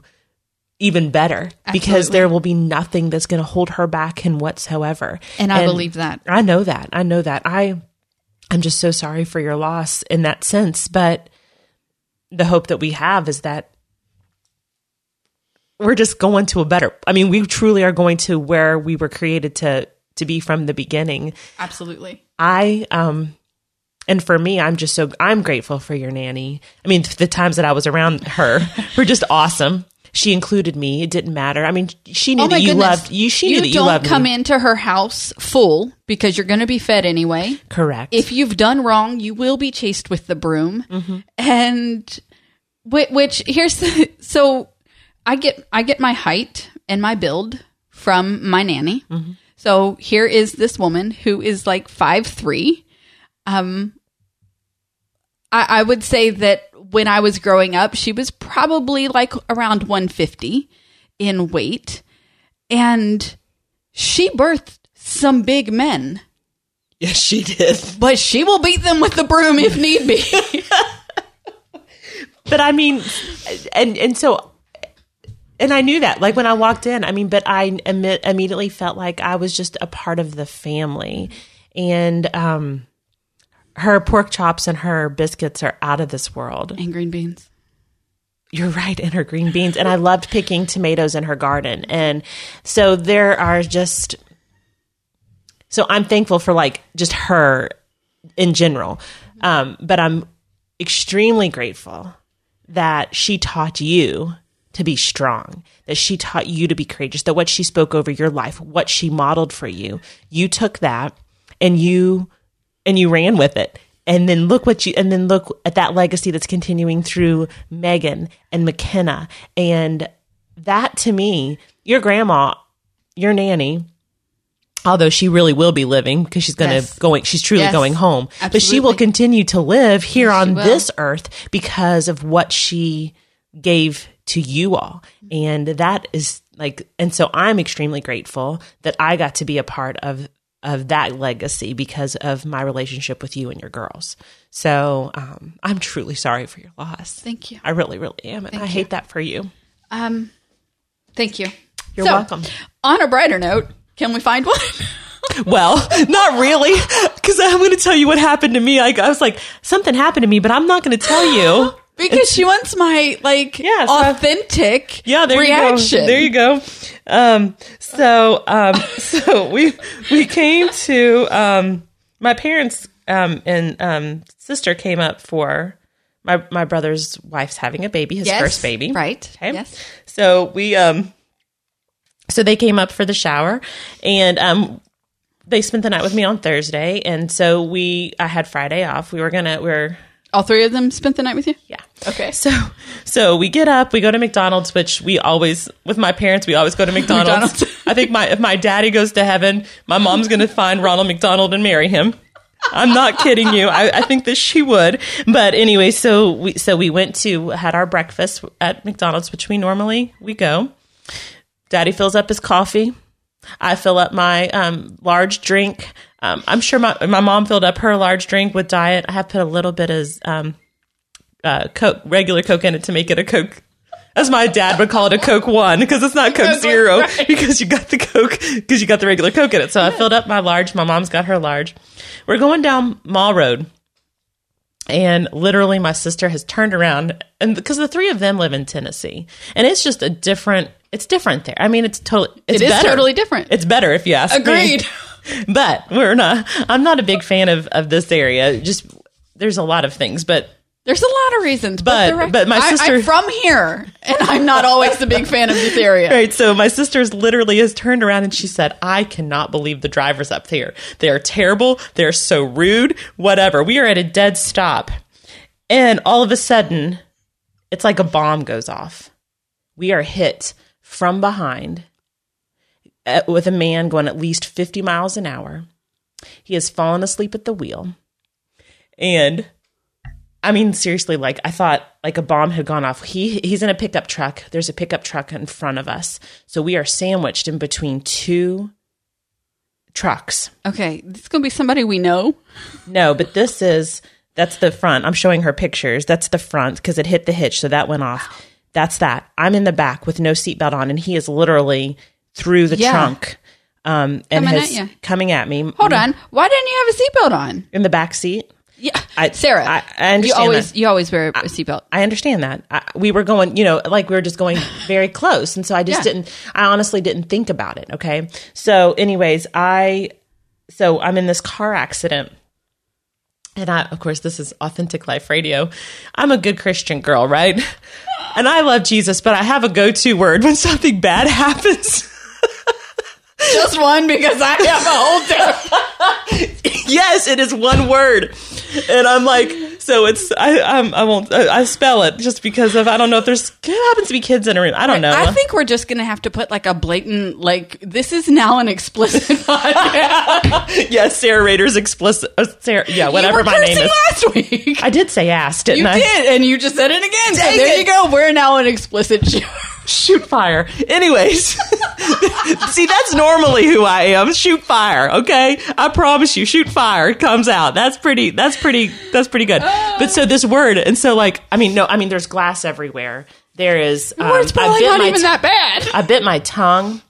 even 0.79 1.09
better 1.09 1.49
because 1.71 2.09
there 2.09 2.27
will 2.27 2.41
be 2.41 2.53
nothing 2.53 3.09
that's 3.09 3.27
going 3.27 3.41
to 3.41 3.47
hold 3.47 3.69
her 3.71 3.87
back 3.87 4.25
in 4.25 4.39
whatsoever 4.39 5.19
And 5.39 5.51
I 5.51 5.65
believe 5.65 5.93
that. 5.93 6.21
I 6.27 6.41
know 6.41 6.63
that. 6.63 6.89
I 6.91 7.03
know 7.03 7.21
that. 7.21 7.43
I 7.45 7.81
I'm 8.51 8.61
just 8.61 8.79
so 8.79 8.91
sorry 8.91 9.23
for 9.23 9.39
your 9.39 9.55
loss 9.55 10.03
in 10.03 10.23
that 10.23 10.43
sense, 10.43 10.87
but 10.87 11.29
the 12.31 12.45
hope 12.45 12.67
that 12.67 12.79
we 12.79 12.91
have 12.91 13.29
is 13.29 13.41
that 13.41 13.71
we're 15.79 15.95
just 15.95 16.19
going 16.19 16.45
to 16.47 16.61
a 16.61 16.65
better 16.65 16.93
I 17.07 17.13
mean, 17.13 17.29
we 17.29 17.45
truly 17.45 17.83
are 17.83 17.93
going 17.93 18.17
to 18.17 18.37
where 18.37 18.77
we 18.77 18.95
were 18.95 19.09
created 19.09 19.55
to 19.57 19.87
to 20.15 20.25
be 20.25 20.39
from 20.39 20.65
the 20.65 20.73
beginning. 20.73 21.33
Absolutely. 21.57 22.23
I 22.37 22.85
um 22.91 23.35
and 24.07 24.21
for 24.23 24.37
me, 24.37 24.59
I'm 24.59 24.75
just 24.75 24.93
so 24.93 25.09
I'm 25.19 25.41
grateful 25.41 25.79
for 25.79 25.95
your 25.95 26.11
nanny. 26.11 26.61
I 26.83 26.89
mean, 26.89 27.03
the 27.17 27.27
times 27.27 27.55
that 27.55 27.65
I 27.65 27.71
was 27.71 27.87
around 27.87 28.27
her 28.27 28.59
were 28.97 29.05
just 29.05 29.23
awesome. 29.29 29.85
She 30.15 30.31
included 30.31 30.75
me. 30.77 31.03
It 31.03 31.11
didn't 31.11 31.33
matter. 31.33 31.65
I 31.65 31.71
mean, 31.71 31.89
she 32.05 32.35
knew 32.35 32.43
Oh 32.43 32.47
that 32.47 32.61
you 32.61 32.69
goodness. 32.69 32.83
loved 33.01 33.11
you. 33.11 33.29
She 33.29 33.47
knew 33.49 33.55
you 33.55 33.61
that 33.61 33.67
you 33.67 33.73
don't 33.73 33.85
loved 33.87 34.05
come 34.05 34.23
me. 34.23 34.33
into 34.33 34.57
her 34.57 34.75
house 34.75 35.33
full 35.37 35.91
because 36.07 36.37
you're 36.37 36.47
going 36.47 36.61
to 36.61 36.65
be 36.65 36.79
fed 36.79 37.05
anyway. 37.05 37.57
Correct. 37.69 38.13
If 38.13 38.31
you've 38.31 38.55
done 38.55 38.81
wrong, 38.81 39.19
you 39.19 39.33
will 39.33 39.57
be 39.57 39.71
chased 39.71 40.09
with 40.09 40.27
the 40.27 40.35
broom. 40.35 40.85
Mm-hmm. 40.89 41.17
And 41.37 42.19
which, 42.85 43.09
which 43.09 43.43
here's 43.45 43.77
the, 43.81 44.09
so 44.21 44.69
I 45.25 45.35
get 45.35 45.67
I 45.73 45.83
get 45.83 45.99
my 45.99 46.13
height 46.13 46.69
and 46.87 47.01
my 47.01 47.15
build 47.15 47.61
from 47.89 48.47
my 48.49 48.63
nanny. 48.63 49.03
Mm-hmm. 49.11 49.31
So 49.57 49.95
here 49.99 50.25
is 50.25 50.53
this 50.53 50.79
woman 50.79 51.11
who 51.11 51.41
is 51.41 51.67
like 51.67 51.87
five 51.89 52.25
three. 52.25 52.85
Um, 53.45 53.93
I, 55.51 55.65
I 55.79 55.83
would 55.83 56.03
say 56.03 56.29
that 56.29 56.61
when 56.91 57.07
I 57.07 57.19
was 57.19 57.39
growing 57.39 57.75
up, 57.75 57.95
she 57.95 58.11
was 58.11 58.31
probably 58.31 59.07
like 59.07 59.33
around 59.49 59.83
150 59.83 60.69
in 61.19 61.47
weight, 61.47 62.03
and 62.69 63.35
she 63.91 64.29
birthed 64.29 64.79
some 64.93 65.43
big 65.43 65.71
men. 65.71 66.21
yes, 66.99 67.17
she 67.17 67.43
did. 67.43 67.81
But 67.99 68.19
she 68.19 68.43
will 68.43 68.59
beat 68.59 68.83
them 68.83 68.99
with 68.99 69.13
the 69.13 69.23
broom 69.23 69.59
if 69.59 69.77
need 69.77 70.07
be. 70.07 70.23
but 72.45 72.59
I 72.59 72.71
mean, 72.71 73.01
and 73.73 73.97
and 73.97 74.17
so, 74.17 74.51
and 75.59 75.73
I 75.73 75.81
knew 75.81 76.01
that. 76.01 76.21
Like 76.21 76.35
when 76.35 76.47
I 76.47 76.53
walked 76.53 76.85
in, 76.87 77.03
I 77.03 77.11
mean, 77.11 77.29
but 77.29 77.43
I 77.47 77.71
imme- 77.71 78.25
immediately 78.25 78.69
felt 78.69 78.97
like 78.97 79.21
I 79.21 79.37
was 79.37 79.55
just 79.55 79.77
a 79.81 79.87
part 79.87 80.19
of 80.19 80.35
the 80.35 80.45
family, 80.45 81.29
and 81.75 82.33
um, 82.35 82.87
her 83.77 83.99
pork 83.99 84.29
chops 84.29 84.67
and 84.67 84.77
her 84.79 85.09
biscuits 85.09 85.63
are 85.63 85.77
out 85.81 85.99
of 85.99 86.09
this 86.09 86.35
world. 86.35 86.71
and 86.77 86.93
green 86.93 87.09
beans. 87.09 87.49
You're 88.51 88.69
right, 88.69 88.99
and 88.99 89.13
her 89.13 89.23
green 89.23 89.51
beans, 89.51 89.75
and 89.75 89.87
I 89.87 89.95
loved 89.95 90.29
picking 90.29 90.65
tomatoes 90.65 91.15
in 91.15 91.23
her 91.23 91.35
garden, 91.35 91.85
and 91.89 92.23
so 92.63 92.95
there 92.95 93.37
are 93.39 93.63
just. 93.63 94.15
So 95.69 95.85
I'm 95.89 96.05
thankful 96.05 96.39
for 96.39 96.53
like 96.53 96.81
just 96.95 97.11
her 97.13 97.69
in 98.37 98.53
general, 98.53 98.99
um, 99.41 99.75
but 99.81 99.99
I'm 99.99 100.25
extremely 100.79 101.49
grateful 101.49 102.13
that 102.69 103.13
she 103.15 103.37
taught 103.37 103.81
you 103.81 104.33
to 104.73 104.83
be 104.83 104.95
strong, 104.95 105.63
that 105.87 105.97
she 105.97 106.15
taught 106.15 106.47
you 106.47 106.67
to 106.67 106.75
be 106.75 106.85
courageous, 106.85 107.23
that 107.23 107.33
what 107.33 107.49
she 107.49 107.63
spoke 107.63 107.95
over 107.95 108.11
your 108.11 108.29
life, 108.29 108.61
what 108.61 108.89
she 108.89 109.09
modeled 109.09 109.51
for 109.51 109.67
you, 109.67 109.99
you 110.29 110.47
took 110.47 110.79
that 110.79 111.17
and 111.59 111.79
you 111.79 112.29
and 112.85 112.97
you 112.99 113.09
ran 113.09 113.37
with 113.37 113.57
it. 113.57 113.79
And 114.07 114.29
then 114.29 114.47
look 114.47 114.65
what 114.67 114.85
you 114.85 114.93
and 114.95 115.11
then 115.11 115.27
look 115.27 115.59
at 115.65 115.75
that 115.75 115.95
legacy 115.95 116.29
that's 116.31 116.45
continuing 116.45 117.01
through 117.01 117.47
Megan 117.71 118.29
and 118.51 118.63
McKenna. 118.63 119.27
And 119.57 120.07
that 120.57 120.95
to 120.97 121.11
me, 121.11 121.57
your 121.83 121.99
grandma, 122.01 122.53
your 123.15 123.33
nanny, 123.33 123.83
although 124.85 125.09
she 125.09 125.27
really 125.27 125.53
will 125.53 125.71
be 125.71 125.85
living 125.85 126.23
because 126.23 126.43
she's 126.43 126.53
going 126.55 126.69
to 126.69 126.75
Yes. 126.75 126.99
going 126.99 127.23
she's 127.23 127.41
truly 127.41 127.63
Yes. 127.63 127.73
going 127.73 127.93
home 127.93 128.29
but 128.51 128.61
she 128.61 128.79
will 128.79 128.93
continue 128.93 129.43
to 129.45 129.59
live 129.59 130.03
here 130.03 130.29
on 130.29 130.53
this 130.53 130.91
earth 130.99 131.47
because 131.49 132.07
of 132.07 132.23
what 132.23 132.51
she 132.51 133.15
gave 133.59 134.07
to 134.27 134.39
you 134.39 134.75
all 134.75 135.03
and 135.31 135.67
that 135.67 136.07
is 136.13 136.41
like 136.57 136.87
and 136.99 137.11
so 137.13 137.29
i'm 137.33 137.57
extremely 137.59 137.99
grateful 138.01 138.61
that 138.83 138.95
i 138.99 139.15
got 139.15 139.35
to 139.35 139.45
be 139.45 139.57
a 139.57 139.63
part 139.63 139.97
of 140.03 140.27
of 140.65 140.89
that 140.89 141.17
legacy 141.17 141.73
because 141.73 142.15
of 142.17 142.45
my 142.45 142.61
relationship 142.61 143.21
with 143.21 143.37
you 143.37 143.49
and 143.49 143.61
your 143.61 143.69
girls 143.69 144.17
so 144.49 145.11
um, 145.13 145.53
i'm 145.63 145.79
truly 145.79 146.15
sorry 146.15 146.45
for 146.45 146.59
your 146.59 146.71
loss 146.77 147.19
Thank 147.19 147.51
you. 147.51 147.59
i 147.63 147.69
really 147.69 147.97
really 147.97 148.23
am 148.25 148.45
and 148.45 148.55
i 148.61 148.65
hate 148.65 148.89
that 148.89 149.07
for 149.07 149.19
you 149.21 149.49
Um, 149.91 150.31
thank 151.15 151.39
you. 151.39 151.47
You're 151.95 152.07
So, 152.07 152.11
welcome. 152.11 152.41
On 152.83 153.01
a 153.01 153.07
brighter 153.07 153.39
note, 153.39 153.67
can 153.95 154.11
we 154.13 154.19
find 154.19 154.45
one? 154.45 154.57
Well, 155.45 155.75
not 156.07 156.39
really, 156.39 156.73
because 157.15 157.39
I'm 157.41 157.57
going 157.57 157.71
to 157.71 157.77
tell 157.77 157.95
you 157.95 158.07
what 158.07 158.17
happened 158.19 158.53
to 158.53 158.59
me. 158.59 158.79
I, 158.79 158.93
I 158.97 159.09
was 159.09 159.19
like, 159.19 159.39
something 159.63 159.93
happened 159.95 160.21
to 160.23 160.27
me, 160.27 160.39
but 160.39 160.51
I'm 160.51 160.67
not 160.67 160.83
going 160.83 160.97
to 160.97 161.03
tell 161.05 161.25
you. 161.33 161.71
because 161.97 162.29
she 162.29 162.43
wants 162.45 162.75
my 162.75 163.17
like 163.23 163.59
Yeah, 163.59 163.85
so 163.85 164.09
authentic 164.11 165.01
Yeah, 165.05 165.25
there 165.25 165.39
reaction. 165.39 165.99
you 166.01 166.05
go. 166.05 166.07
There 166.07 166.21
you 166.21 166.29
go. 166.29 166.61
Um, 167.07 167.57
so, 167.79 168.43
um, 168.47 168.73
so 168.97 169.49
we 169.49 169.73
we 170.11 170.25
came 170.25 170.69
to 170.69 171.27
um, 171.31 171.83
my 172.19 172.33
parents 172.33 172.87
um, 173.07 173.41
and 173.45 173.79
um, 173.81 174.23
sister 174.37 174.73
came 174.75 174.99
up 174.99 175.21
for 175.21 175.77
my 176.23 176.43
my 176.51 176.65
brother's 176.65 177.19
wife's 177.21 177.57
having 177.57 177.85
a 177.85 177.89
baby, 177.89 178.15
his 178.15 178.27
Yes, 178.27 178.41
first 178.41 178.61
baby, 178.63 178.91
right? 178.91 179.29
Okay. 179.37 179.53
Yes. 179.53 179.79
So 180.05 180.45
we 180.45 180.75
um 180.75 181.13
so 182.29 182.41
they 182.41 182.55
came 182.55 182.79
up 182.79 182.91
for 182.91 183.05
the 183.05 183.13
shower 183.13 183.61
and 184.01 184.39
um 184.39 184.81
they 185.47 185.61
spent 185.61 185.83
the 185.83 185.91
night 185.91 186.01
with 186.01 186.15
me 186.15 186.23
on 186.23 186.39
Thursday 186.39 187.01
and 187.01 187.31
so 187.31 187.61
we 187.61 188.13
I 188.19 188.25
had 188.25 188.47
Friday 188.47 188.83
off. 188.83 189.11
We 189.13 189.21
were 189.21 189.29
gonna 189.29 189.61
we 189.61 189.69
are 189.69 189.97
All 190.35 190.43
three 190.43 190.65
of 190.65 190.71
them 190.73 190.91
spent 190.91 191.15
the 191.15 191.23
night 191.23 191.35
with 191.35 191.47
you. 191.47 191.55
yeah. 191.67 191.79
Okay. 192.07 192.31
So 192.31 192.51
so 193.05 193.37
we 193.37 193.47
get 193.49 193.67
up, 193.69 193.93
we 193.93 194.01
go 194.01 194.11
to 194.11 194.19
McDonald's, 194.19 194.73
which 194.75 195.01
we 195.01 195.17
always 195.17 195.69
with 195.85 195.97
my 195.97 196.11
parents 196.11 196.45
we 196.45 196.55
always 196.55 196.75
go 196.75 196.85
to 196.85 196.91
McDonald's. 196.99 197.53
McDonald's. 197.61 197.63
I 197.87 197.93
think 197.93 198.11
my 198.11 198.27
if 198.27 198.39
my 198.39 198.57
daddy 198.57 198.91
goes 198.91 199.13
to 199.13 199.23
heaven, 199.23 199.65
my 199.87 199.97
mom's 199.97 200.27
gonna 200.27 200.47
find 200.47 200.83
Ronald 200.83 201.07
McDonald 201.07 201.53
and 201.53 201.63
marry 201.63 201.87
him. 201.87 202.13
I'm 202.71 202.89
not 202.89 203.19
kidding 203.19 203.53
you. 203.53 203.67
I, 203.67 203.99
I 203.99 204.01
think 204.01 204.25
that 204.25 204.35
she 204.37 204.61
would. 204.61 204.99
But 205.25 205.53
anyway, 205.53 205.91
so 205.91 206.31
we 206.31 206.53
so 206.55 206.75
we 206.75 206.89
went 206.89 207.15
to 207.17 207.49
had 207.49 207.75
our 207.75 207.85
breakfast 207.85 208.43
at 208.59 208.83
McDonald's, 208.85 209.31
which 209.31 209.47
we 209.49 209.57
normally 209.57 210.13
we 210.19 210.33
go. 210.33 210.69
Daddy 211.69 211.91
fills 211.91 212.15
up 212.15 212.27
his 212.29 212.39
coffee. 212.39 212.93
I 213.59 213.75
fill 213.75 213.97
up 213.97 214.11
my 214.11 214.47
um, 214.49 214.97
large 215.01 215.41
drink. 215.41 215.93
Um, 216.21 216.43
I'm 216.47 216.61
sure 216.61 216.79
my 216.79 216.97
my 217.05 217.19
mom 217.19 217.45
filled 217.45 217.63
up 217.63 217.79
her 217.79 217.95
large 217.97 218.27
drink 218.27 218.53
with 218.53 218.67
diet. 218.67 219.05
I 219.07 219.13
have 219.13 219.29
put 219.29 219.41
a 219.41 219.45
little 219.45 219.71
bit 219.71 219.89
of 219.89 220.07
um, 220.25 220.55
uh, 221.43 221.67
Coke, 221.73 222.01
regular 222.05 222.41
Coke 222.41 222.63
in 222.63 222.75
it 222.75 222.83
to 222.85 222.91
make 222.91 223.11
it 223.11 223.19
a 223.19 223.23
Coke. 223.23 223.61
As 224.17 224.29
my 224.29 224.47
dad 224.47 224.79
would 224.79 224.89
call 224.89 225.07
it 225.07 225.13
a 225.13 225.17
Coke 225.17 225.45
One 225.45 225.79
because 225.79 226.01
it's 226.01 226.15
not 226.15 226.35
Coke 226.35 226.61
Zero 226.61 226.99
right. 226.99 227.25
because 227.27 227.59
you 227.59 227.67
got 227.67 227.89
the 227.89 227.97
Coke 227.97 228.39
because 228.39 228.79
you 228.81 228.87
got 228.87 229.01
the 229.01 229.07
regular 229.07 229.29
Coke 229.29 229.53
in 229.53 229.61
it. 229.61 229.71
So 229.71 229.81
I 229.81 229.91
filled 229.91 230.13
up 230.13 230.25
my 230.25 230.39
large. 230.39 230.73
My 230.73 230.85
mom's 230.85 231.09
got 231.09 231.25
her 231.25 231.37
large. 231.37 231.75
We're 232.25 232.37
going 232.37 232.61
down 232.61 232.99
Mall 233.03 233.33
Road, 233.33 233.69
and 234.87 235.27
literally 235.31 235.79
my 235.79 235.91
sister 235.91 236.29
has 236.29 236.43
turned 236.43 236.73
around 236.73 237.23
and 237.39 237.55
because 237.55 237.77
the 237.77 237.87
three 237.87 238.09
of 238.09 238.19
them 238.19 238.37
live 238.37 238.53
in 238.53 238.65
Tennessee, 238.65 239.27
and 239.55 239.67
it's 239.67 239.83
just 239.83 240.01
a 240.03 240.09
different. 240.09 240.69
It's 240.91 241.07
different 241.07 241.43
there. 241.43 241.57
I 241.57 241.67
mean, 241.67 241.83
it's 241.83 241.99
totally. 241.99 242.41
It's 242.47 242.61
It 242.61 242.69
is 242.69 242.81
totally 242.81 243.11
different. 243.11 243.49
It's 243.51 243.65
better 243.65 243.91
if 243.91 244.07
you 244.07 244.13
ask 244.13 244.33
me 244.33 244.41
Agreed. 244.41 244.85
but 245.47 245.89
we're 245.89 246.15
not 246.15 246.47
i'm 246.69 246.83
not 246.83 246.99
a 246.99 247.03
big 247.03 247.23
fan 247.23 247.49
of 247.49 247.67
of 247.67 247.89
this 247.89 248.11
area 248.11 248.59
just 248.59 248.85
there's 249.35 249.57
a 249.57 249.63
lot 249.63 249.85
of 249.85 249.93
things 249.93 250.23
but 250.23 250.49
There's 250.85 251.01
a 251.01 251.07
lot 251.07 251.37
of 251.37 251.43
reasons, 251.43 251.81
but 251.81 252.15
But- 252.15 252.31
but 252.31 252.47
my 252.47 252.59
sister- 252.69 252.95
I'm 252.95 253.01
from 253.01 253.27
here, 253.29 253.87
and 254.03 254.17
I'm 254.21 254.45
not 254.45 254.65
always 254.65 255.01
a 255.01 255.07
big 255.07 255.25
fan 255.25 255.49
of 255.49 255.55
this 255.55 255.77
area. 255.77 256.11
right 256.11 256.31
so 256.31 256.53
my 256.53 256.67
sister's 256.67 257.11
literally 257.13 257.57
has 257.57 257.73
turned 257.73 258.03
around 258.03 258.23
and 258.23 258.33
she 258.33 258.45
said 258.45 258.77
i 258.83 259.03
cannot 259.03 259.49
believe 259.51 259.81
the 259.81 259.87
drivers 259.89 260.31
up 260.31 260.47
here. 260.47 260.75
They 260.99 261.09
are 261.09 261.17
terrible. 261.19 261.79
They're 261.95 262.11
so 262.11 262.43
rude. 262.43 262.97
Whatever. 263.15 263.63
We 263.63 263.79
are 263.79 263.85
at 263.85 263.97
a 263.97 264.03
dead 264.03 264.37
stop. 264.37 264.91
And 265.69 265.99
all 266.05 266.21
of 266.21 266.31
a 266.31 266.37
sudden 266.37 266.99
it's 267.71 267.83
like 267.83 267.97
a 267.99 268.03
bomb 268.03 268.43
goes 268.43 268.69
off. 268.69 269.09
We 269.75 269.91
are 269.91 270.03
hit 270.03 270.53
from 270.81 271.19
behind 271.19 271.83
uh, 273.07 273.21
with 273.27 273.47
a 273.47 273.51
man 273.51 273.89
going 273.89 274.07
at 274.07 274.17
least 274.17 274.45
50 274.45 274.83
miles 274.83 275.17
an 275.17 275.25
hour. 275.25 275.65
He 276.43 276.53
has 276.53 276.69
fallen 276.69 277.01
asleep 277.01 277.33
at 277.33 277.45
the 277.45 277.53
wheel. 277.53 277.95
And 278.99 279.47
I 280.45 280.51
mean, 280.51 280.73
seriously, 280.73 281.17
like 281.17 281.39
I 281.43 281.51
thought 281.51 281.81
like 282.03 282.17
a 282.17 282.21
bomb 282.21 282.51
had 282.51 282.65
gone 282.65 282.85
off. 282.85 283.03
He 283.03 283.39
he's 283.43 283.63
in 283.63 283.69
a 283.69 283.75
pickup 283.75 284.07
truck. 284.07 284.43
There's 284.51 284.69
a 284.69 284.73
pickup 284.73 285.03
truck 285.03 285.33
in 285.33 285.45
front 285.47 285.77
of 285.79 285.87
us. 285.87 286.19
So 286.45 286.61
we 286.61 286.75
are 286.77 286.85
sandwiched 286.85 287.47
in 287.47 287.57
between 287.57 288.01
two 288.01 288.69
trucks. 289.93 290.49
Okay, 290.65 291.01
this 291.05 291.23
is 291.23 291.27
gonna 291.27 291.43
be 291.43 291.49
somebody 291.49 291.83
we 291.83 291.99
know. 291.99 292.35
No, 292.87 293.13
but 293.13 293.33
this 293.33 293.61
is 293.61 294.01
that's 294.35 294.57
the 294.57 294.71
front. 294.71 295.05
I'm 295.05 295.13
showing 295.13 295.41
her 295.43 295.53
pictures. 295.53 296.05
That's 296.05 296.27
the 296.27 296.37
front 296.39 296.77
because 296.77 296.97
it 296.97 297.07
hit 297.07 297.25
the 297.25 297.31
hitch, 297.31 297.59
so 297.59 297.67
that 297.69 297.87
went 297.87 298.03
off. 298.03 298.45
That's 298.73 298.97
that. 298.97 299.29
I'm 299.37 299.55
in 299.55 299.63
the 299.63 299.71
back 299.71 300.05
with 300.05 300.19
no 300.19 300.31
seatbelt 300.31 300.73
on, 300.73 300.89
and 300.89 300.99
he 300.99 301.15
is 301.15 301.29
literally 301.29 301.97
through 302.33 302.67
the 302.67 302.75
Yeah. 302.77 302.91
trunk. 302.91 303.37
Um, 303.85 304.23
and 304.31 304.45
Coming 304.45 304.59
has, 304.59 304.77
at 304.79 305.01
coming 305.01 305.31
at 305.31 305.47
me. 305.47 305.61
Hold 305.77 305.93
on, 305.93 306.15
why 306.31 306.49
didn't 306.49 306.67
you 306.67 306.85
have 306.85 306.95
a 306.95 306.97
seatbelt 306.97 307.37
on? 307.39 307.67
in 307.71 307.83
the 307.83 307.89
back 307.89 308.13
seat. 308.15 308.51
Yeah, 308.85 308.99
I- 309.17 309.31
Sarah, 309.31 309.65
I- 309.65 309.83
I 309.97 310.13
understand 310.13 310.25
you 310.25 310.33
always 310.35 310.71
that. 310.71 310.77
you 310.77 310.87
always 310.87 311.11
wear 311.11 311.29
a 311.29 311.33
seatbelt. 311.45 311.81
I 311.91 312.03
understand 312.03 312.43
that. 312.43 312.63
I, 312.69 312.83
we 312.95 313.11
were 313.11 313.23
going, 313.23 313.57
you 313.57 313.63
know, 313.63 313.81
like 313.85 314.09
we 314.09 314.15
were 314.15 314.21
just 314.21 314.37
going 314.37 314.57
very 314.87 315.07
close. 315.07 315.55
And 315.55 315.65
so 315.65 315.73
I 315.75 315.83
just 315.83 315.99
Yeah. 316.05 316.13
didn't, 316.13 316.31
I 316.53 316.65
honestly 316.65 317.01
didn't 317.01 317.23
think 317.23 317.49
about 317.49 317.77
it. 317.77 317.89
Okay. 317.93 318.29
So, 318.53 318.93
anyways, 318.93 319.47
I, 319.53 320.11
so 320.69 320.99
I'm 320.99 321.17
in 321.17 321.25
this 321.25 321.41
car 321.41 321.73
accident. 321.73 322.31
And 323.57 323.69
I, 323.69 323.83
of 323.85 323.99
course, 323.99 324.19
this 324.19 324.39
is 324.39 324.53
authentic 324.59 325.07
life 325.07 325.29
radio. 325.29 325.69
I'm 326.13 326.29
a 326.31 326.37
good 326.37 326.59
Christian 326.59 327.01
girl, 327.01 327.27
right? 327.27 327.59
And 328.37 328.47
I 328.49 328.61
love 328.61 328.83
Jesus, 328.83 329.21
but 329.21 329.33
I 329.33 329.43
have 329.43 329.63
a 329.63 329.69
go 329.69 329.91
to 329.91 330.13
word 330.13 330.43
when 330.43 330.55
something 330.57 330.99
bad 330.99 331.27
happens. 331.43 332.11
Just 333.53 333.79
one 333.79 334.07
because 334.07 334.41
I 334.41 334.55
have 334.63 334.85
a 334.85 334.89
whole 334.89 336.49
yes, 336.87 337.27
it 337.27 337.39
is 337.39 337.53
one 337.53 337.87
word. 337.87 338.35
And 338.89 339.07
I'm 339.07 339.25
like, 339.25 339.51
so 339.79 340.05
it's 340.05 340.31
I 340.37 340.61
I'm, 340.61 340.93
I 340.93 341.03
won't 341.03 341.33
I, 341.33 341.59
I 341.59 341.63
spell 341.65 342.03
it 342.03 342.17
just 342.17 342.41
because 342.41 342.75
of 342.75 342.87
I 342.87 342.97
don't 342.97 343.09
know 343.09 343.17
if 343.17 343.25
there's 343.25 343.51
it 343.63 343.89
happens 343.89 344.07
to 344.07 344.13
be 344.13 344.19
kids 344.19 344.47
in 344.47 344.57
a 344.57 344.61
room. 344.61 344.73
I 344.75 344.87
don't 344.87 345.01
know. 345.01 345.11
I 345.11 345.31
think 345.31 345.53
we're 345.53 345.63
just 345.63 345.87
gonna 345.87 346.03
have 346.05 346.21
to 346.23 346.31
put 346.31 346.51
like 346.51 346.65
a 346.65 346.73
blatant 346.73 347.39
like 347.39 347.79
this 347.81 348.11
is 348.11 348.27
now 348.27 348.59
an 348.59 348.67
explicit 348.67 349.23
podcast. 349.45 350.91
yes, 350.91 351.17
Sarah 351.17 351.43
Rader's 351.43 351.75
explicit. 351.75 352.33
Uh, 352.37 352.45
Sarah, 352.59 352.85
yeah, 352.87 353.09
whatever 353.09 353.39
you 353.39 353.45
my 353.45 353.57
name 353.59 353.77
is. 353.77 353.91
last 354.09 354.35
week. 354.35 354.83
I 354.83 354.89
did 354.89 355.09
say 355.09 355.29
ass, 355.29 355.63
didn't 355.63 355.83
you 355.83 355.87
I? 355.87 355.99
did, 355.99 356.25
and 356.35 356.45
you 356.45 356.57
just 356.57 356.75
said 356.75 356.91
it 356.91 357.03
again. 357.03 357.35
So 357.35 357.57
there 357.57 357.73
it. 357.75 357.79
you 357.79 357.85
go. 357.85 358.09
We're 358.11 358.33
now 358.33 358.57
an 358.57 358.67
explicit 358.67 359.25
show. 359.27 359.47
Shoot 359.85 360.25
fire. 360.25 360.67
Anyways, 360.87 361.45
see, 362.69 362.85
that's 362.85 363.13
normally 363.13 363.65
who 363.67 363.83
I 363.83 364.01
am. 364.15 364.33
Shoot 364.33 364.61
fire. 364.61 365.09
Okay, 365.19 365.59
I 365.77 365.89
promise 365.89 366.35
you, 366.35 366.45
shoot 366.45 366.67
fire 366.69 367.13
comes 367.13 367.47
out. 367.47 367.75
That's 367.75 367.97
pretty. 367.97 368.31
That's 368.31 368.57
pretty. 368.57 368.87
That's 369.11 369.27
pretty 369.27 369.45
good. 369.45 369.61
But 369.61 370.07
so 370.11 370.25
this 370.25 370.43
word, 370.43 370.77
and 370.77 370.97
so 370.97 371.15
like, 371.15 371.41
I 371.51 371.57
mean, 371.57 371.73
no, 371.73 371.85
I 371.85 371.97
mean, 371.97 372.09
there's 372.09 372.27
glass 372.27 372.65
everywhere. 372.65 373.25
There 373.55 373.79
is. 373.79 374.13
Um, 374.17 374.27
I 374.27 374.45
probably 374.51 374.79
bit 374.79 374.87
not 374.87 374.99
my 374.99 375.07
even 375.07 375.21
t- 375.21 375.21
that 375.21 375.41
bad. 375.41 375.87
I 375.93 376.01
bit 376.01 376.23
my 376.23 376.39
tongue. 376.39 377.01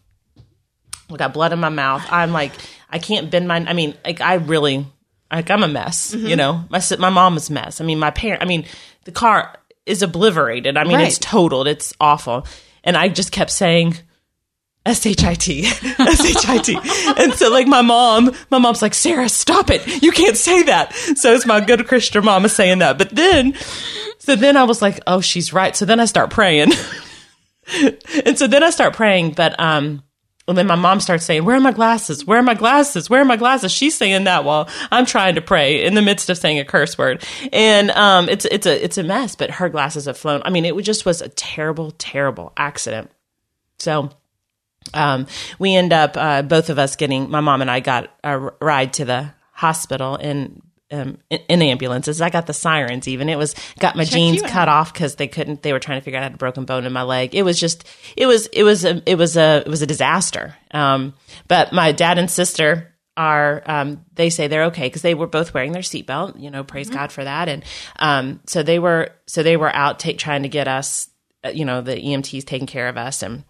I 1.12 1.16
got 1.16 1.34
blood 1.34 1.54
in 1.54 1.60
my 1.60 1.70
mouth. 1.70 2.06
I'm 2.10 2.32
like, 2.32 2.52
I 2.90 3.00
can't 3.00 3.32
bend 3.32 3.48
my. 3.48 3.58
I 3.58 3.74
mean, 3.74 3.96
like, 4.04 4.22
I 4.22 4.36
really, 4.36 4.86
like, 5.32 5.50
I'm 5.50 5.64
a 5.64 5.68
mess. 5.68 6.14
Mm-hmm. 6.14 6.28
You 6.28 6.36
know, 6.36 6.66
my 6.70 6.82
my 7.00 7.10
mom 7.10 7.38
is 7.38 7.50
a 7.50 7.54
mess. 7.54 7.82
I 7.82 7.86
mean, 7.86 8.00
my 8.00 8.12
parent. 8.12 8.42
I 8.44 8.46
mean, 8.46 8.66
the 9.06 9.12
car 9.12 9.58
is 9.86 10.02
obliterated. 10.02 10.78
I 10.78 10.84
mean, 10.84 11.00
it's 11.00 11.20
totaled. 11.20 11.68
It's 11.68 11.94
awful. 12.00 12.46
And 12.86 12.96
I 12.96 13.10
just 13.10 13.32
kept 13.32 13.52
saying. 13.52 13.98
S 14.86 15.04
H 15.04 15.24
I 15.24 15.34
T, 15.34 15.66
S 15.66 16.24
H 16.24 16.48
I 16.48 16.60
T, 16.60 16.78
and 17.20 17.34
so 17.34 17.50
like 17.50 17.66
my 17.66 17.82
mom, 17.82 18.32
my 18.52 18.60
mom's 18.60 18.84
like 18.84 18.94
Sarah, 18.94 19.28
stop 19.28 19.72
it! 19.72 20.04
You 20.04 20.12
can't 20.12 20.38
say 20.38 20.62
that. 20.62 20.94
So 20.94 21.34
it's 21.34 21.48
my 21.48 21.60
good 21.60 21.88
Christian 21.88 22.24
mama 22.24 22.50
saying 22.50 22.78
that. 22.78 23.00
But 23.00 23.10
then, 23.10 23.56
so 24.20 24.36
then 24.36 24.56
I 24.56 24.64
was 24.64 24.84
like, 24.84 25.00
oh, 25.08 25.22
she's 25.22 25.52
right. 25.52 25.76
So 25.76 25.86
then 25.86 26.00
I 26.00 26.06
start 26.06 26.30
praying. 26.30 26.72
and 28.26 28.38
so 28.38 28.46
then 28.46 28.64
I 28.64 28.70
start 28.70 28.94
praying, 28.94 29.32
but 29.32 29.60
um, 29.60 30.04
and 30.48 30.58
then 30.58 30.68
my 30.68 30.76
mom 30.76 31.00
starts 31.00 31.26
saying, 31.26 31.44
"Where 31.44 31.56
are 31.56 31.62
my 31.62 31.72
glasses? 31.72 32.26
Where 32.26 32.40
are 32.40 32.44
my 32.44 32.54
glasses? 32.54 33.10
Where 33.10 33.22
are 33.22 33.26
my 33.26 33.38
glasses?" 33.38 33.72
She's 33.72 33.98
saying 33.98 34.26
that 34.26 34.44
while 34.44 34.70
I'm 34.92 35.06
trying 35.06 35.36
to 35.36 35.42
pray 35.42 35.84
in 35.84 35.96
the 35.96 36.02
midst 36.02 36.30
of 36.30 36.38
saying 36.38 36.60
a 36.60 36.66
curse 36.66 36.98
word, 36.98 37.24
and 37.52 37.92
um, 37.92 38.30
it's 38.30 38.46
it's 38.46 38.68
a 38.68 38.84
it's 38.84 38.98
a 38.98 39.04
mess. 39.04 39.36
But 39.36 39.52
her 39.52 39.70
glasses 39.70 40.06
have 40.06 40.18
flown. 40.18 40.42
I 40.46 40.50
mean, 40.50 40.66
it 40.66 40.80
just 40.82 41.06
was 41.06 41.22
a 41.22 41.30
terrible, 41.30 41.92
terrible 41.92 42.54
accident. 42.58 43.10
So 43.80 44.12
um, 44.94 45.28
we 45.60 45.76
end 45.76 45.94
up 45.94 46.16
uh, 46.16 46.42
both 46.42 46.70
of 46.70 46.80
us 46.80 46.96
getting 46.96 47.30
my 47.30 47.42
mom 47.42 47.62
and 47.62 47.72
I 47.72 47.80
got 47.80 48.10
a 48.24 48.38
ride 48.40 48.94
to 48.94 49.06
the 49.06 49.34
hospital 49.52 50.16
in 50.16 50.62
um, 50.92 51.18
in, 51.30 51.62
ambulances. 51.62 52.22
I 52.22 52.30
got 52.30 52.46
the 52.48 52.54
sirens. 52.54 53.08
Even 53.08 53.30
it 53.30 53.38
was 53.38 53.56
got 53.80 53.96
my 53.96 54.04
jeans 54.04 54.42
cut 54.42 54.70
off 54.70 54.94
because 54.94 55.16
they 55.16 55.28
couldn't. 55.28 55.62
They 55.64 55.74
were 55.74 55.80
trying 55.80 56.00
to 56.00 56.04
figure 56.04 56.18
out 56.20 56.22
I 56.22 56.26
had 56.26 56.36
a 56.36 56.38
broken 56.38 56.66
bone 56.66 56.86
in 56.86 56.94
my 56.94 57.04
leg. 57.04 57.34
It 57.34 57.44
was 57.44 57.60
just 57.60 57.88
it 58.16 58.26
was 58.26 58.48
it 58.48 58.64
was 58.64 58.86
a 58.86 59.02
it 59.06 59.16
was 59.18 59.36
a 59.38 59.64
it 59.66 59.70
was 59.70 59.82
a 59.82 59.88
disaster. 59.88 60.56
Um, 60.72 61.14
but 61.48 61.74
my 61.74 61.92
dad 61.92 62.18
and 62.18 62.30
sister 62.30 62.94
are 63.18 63.64
um, 63.66 64.06
they 64.16 64.30
say 64.30 64.48
they're 64.48 64.66
okay 64.66 64.84
because 64.88 65.02
they 65.02 65.16
were 65.16 65.28
both 65.28 65.54
wearing 65.54 65.72
their 65.72 65.82
seatbelt. 65.82 66.40
You 66.40 66.52
know, 66.52 66.64
praise 66.64 66.90
God 66.90 67.12
for 67.12 67.24
that. 67.24 67.48
And 67.50 67.64
um, 67.98 68.42
so 68.46 68.62
they 68.62 68.78
were 68.78 69.10
so 69.26 69.42
they 69.42 69.58
were 69.58 69.74
out 69.74 70.00
ta- 70.00 70.12
trying 70.18 70.44
to 70.44 70.50
get 70.50 70.68
us. 70.68 71.10
uh, 71.44 71.50
You 71.50 71.66
know, 71.66 71.82
the 71.82 71.96
EMTs 71.96 72.46
taking 72.46 72.68
care 72.68 72.88
of 72.90 72.98
us 72.98 73.24
and. 73.24 73.44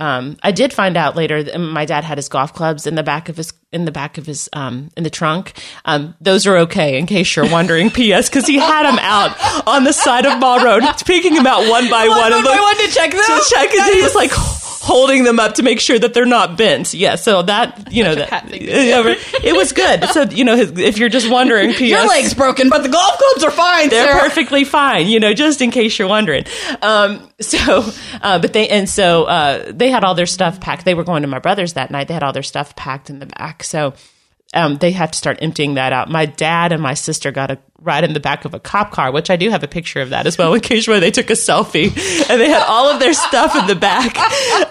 Um, 0.00 0.38
I 0.42 0.50
did 0.50 0.72
find 0.72 0.96
out 0.96 1.14
later 1.14 1.42
that 1.42 1.58
my 1.58 1.84
dad 1.84 2.04
had 2.04 2.16
his 2.16 2.28
golf 2.30 2.54
clubs 2.54 2.86
in 2.86 2.94
the 2.94 3.02
back 3.02 3.28
of 3.28 3.36
his 3.36 3.52
in 3.70 3.84
the 3.84 3.92
back 3.92 4.16
of 4.18 4.24
his 4.26 4.48
um, 4.54 4.90
in 4.96 5.04
the 5.04 5.10
trunk. 5.10 5.52
Um, 5.84 6.14
those 6.20 6.46
are 6.46 6.56
okay, 6.58 6.98
in 6.98 7.06
case 7.06 7.36
you're 7.36 7.48
wondering. 7.50 7.90
P.S. 8.00 8.28
Because 8.28 8.46
he 8.46 8.58
had 8.58 8.84
them 8.84 8.98
out 9.00 9.36
on 9.68 9.84
the 9.84 9.92
side 9.92 10.24
of 10.26 10.40
Mall 10.40 10.64
Road, 10.64 10.82
picking 11.06 11.34
them 11.34 11.46
out 11.46 11.68
one 11.68 11.88
by 11.90 12.08
one, 12.08 12.32
and 12.32 12.42
by 12.42 12.50
look- 12.54 12.62
one 12.62 12.76
to 12.78 12.88
check 12.92 13.10
them? 13.12 13.20
To 13.20 13.44
check, 13.50 13.74
and 13.74 13.94
he 13.94 14.02
was 14.02 14.14
like 14.14 14.32
holding 14.90 15.22
them 15.22 15.38
up 15.38 15.54
to 15.54 15.62
make 15.62 15.78
sure 15.78 15.98
that 15.98 16.14
they're 16.14 16.26
not 16.26 16.58
bent. 16.58 16.92
Yeah, 16.92 17.14
so 17.14 17.42
that 17.42 17.92
you 17.92 18.02
know 18.02 18.16
that 18.16 18.28
pat 18.28 18.48
thing 18.48 18.66
to 18.66 18.66
Yeah, 18.72 19.14
it 19.44 19.56
was 19.56 19.72
good. 19.72 20.04
So 20.06 20.22
you 20.22 20.44
know, 20.44 20.56
his, 20.56 20.72
if 20.72 20.98
you're 20.98 21.08
just 21.08 21.30
wondering, 21.30 21.72
P.S. 21.74 21.90
Your 22.00 22.06
leg's 22.08 22.34
broken, 22.34 22.68
but 22.68 22.82
the 22.82 22.88
golf 22.88 23.16
clubs 23.18 23.44
are 23.44 23.50
fine. 23.50 23.88
They're 23.88 24.06
Sarah. 24.06 24.20
perfectly 24.20 24.64
fine, 24.64 25.06
you 25.06 25.20
know, 25.20 25.32
just 25.32 25.62
in 25.62 25.70
case 25.70 25.98
you're 25.98 26.08
wondering. 26.08 26.44
Um, 26.82 27.30
so, 27.40 27.84
uh, 28.20 28.38
but 28.38 28.52
they, 28.52 28.68
and 28.68 28.88
so, 28.88 29.24
uh, 29.24 29.70
they 29.72 29.90
had 29.90 30.04
all 30.04 30.14
their 30.14 30.26
stuff 30.26 30.60
packed. 30.60 30.84
They 30.84 30.94
were 30.94 31.04
going 31.04 31.22
to 31.22 31.28
my 31.28 31.38
brother's 31.38 31.74
that 31.74 31.90
night. 31.90 32.08
They 32.08 32.14
had 32.14 32.22
all 32.22 32.32
their 32.32 32.42
stuff 32.42 32.74
packed 32.76 33.10
in 33.10 33.18
the 33.18 33.26
back. 33.26 33.62
So, 33.64 33.94
um, 34.52 34.78
they 34.78 34.90
have 34.90 35.12
to 35.12 35.18
start 35.18 35.38
emptying 35.40 35.74
that 35.74 35.92
out. 35.92 36.10
My 36.10 36.26
dad 36.26 36.72
and 36.72 36.82
my 36.82 36.94
sister 36.94 37.30
got 37.30 37.52
a 37.52 37.58
ride 37.80 38.02
in 38.02 38.12
the 38.14 38.20
back 38.20 38.44
of 38.44 38.52
a 38.52 38.58
cop 38.60 38.90
car, 38.90 39.12
which 39.12 39.30
I 39.30 39.36
do 39.36 39.48
have 39.50 39.62
a 39.62 39.68
picture 39.68 40.00
of 40.00 40.10
that 40.10 40.26
as 40.26 40.36
well. 40.36 40.52
In 40.54 40.60
case 40.60 40.88
where 40.88 40.98
they 40.98 41.12
took 41.12 41.30
a 41.30 41.34
selfie 41.34 41.86
and 42.28 42.40
they 42.40 42.48
had 42.48 42.62
all 42.62 42.88
of 42.88 42.98
their 42.98 43.14
stuff 43.14 43.54
in 43.54 43.66
the 43.66 43.76
back. 43.76 44.18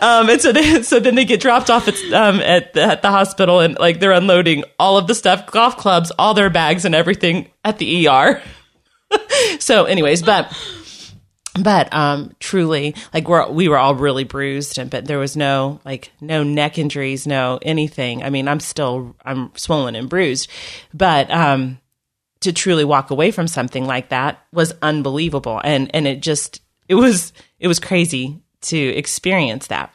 Um, 0.01 0.29
and 0.29 0.41
so 0.41 0.51
they, 0.51 0.83
so 0.83 0.99
then 0.99 1.15
they 1.15 1.25
get 1.25 1.39
dropped 1.39 1.69
off 1.69 1.87
at, 1.87 1.95
um, 2.13 2.39
at 2.41 2.73
the, 2.73 2.83
at 2.83 3.01
the 3.01 3.09
hospital 3.09 3.59
and 3.61 3.77
like 3.79 3.99
they're 3.99 4.11
unloading 4.11 4.63
all 4.77 4.97
of 4.97 5.07
the 5.07 5.15
stuff, 5.15 5.47
golf 5.47 5.77
clubs, 5.77 6.11
all 6.19 6.33
their 6.33 6.49
bags 6.49 6.85
and 6.85 6.93
everything 6.93 7.49
at 7.63 7.77
the 7.77 8.07
ER. 8.07 8.41
so 9.59 9.85
anyways, 9.85 10.23
but 10.23 10.53
but 11.63 11.93
um 11.93 12.33
truly 12.39 12.95
like 13.13 13.27
we're 13.27 13.49
we 13.49 13.67
were 13.67 13.77
all 13.77 13.95
really 13.95 14.23
bruised 14.23 14.77
and 14.77 14.89
but 14.89 15.05
there 15.05 15.19
was 15.19 15.35
no 15.35 15.79
like 15.85 16.11
no 16.21 16.43
neck 16.43 16.77
injuries 16.77 17.27
no 17.27 17.59
anything. 17.61 18.23
I 18.23 18.29
mean 18.29 18.47
i'm 18.47 18.59
still 18.59 19.15
i'm 19.25 19.51
swollen 19.55 19.95
and 19.95 20.09
bruised. 20.09 20.49
But 20.93 21.31
um 21.31 21.79
to 22.41 22.53
truly 22.53 22.85
walk 22.85 23.11
away 23.11 23.31
from 23.31 23.47
something 23.47 23.85
like 23.85 24.09
that 24.09 24.45
was 24.53 24.73
unbelievable. 24.81 25.59
And 25.63 25.93
and 25.93 26.07
it 26.07 26.21
just 26.21 26.61
it 26.87 26.95
was 26.95 27.33
it 27.59 27.67
was 27.67 27.79
crazy 27.79 28.41
to 28.61 28.77
experience 28.77 29.67
that. 29.67 29.93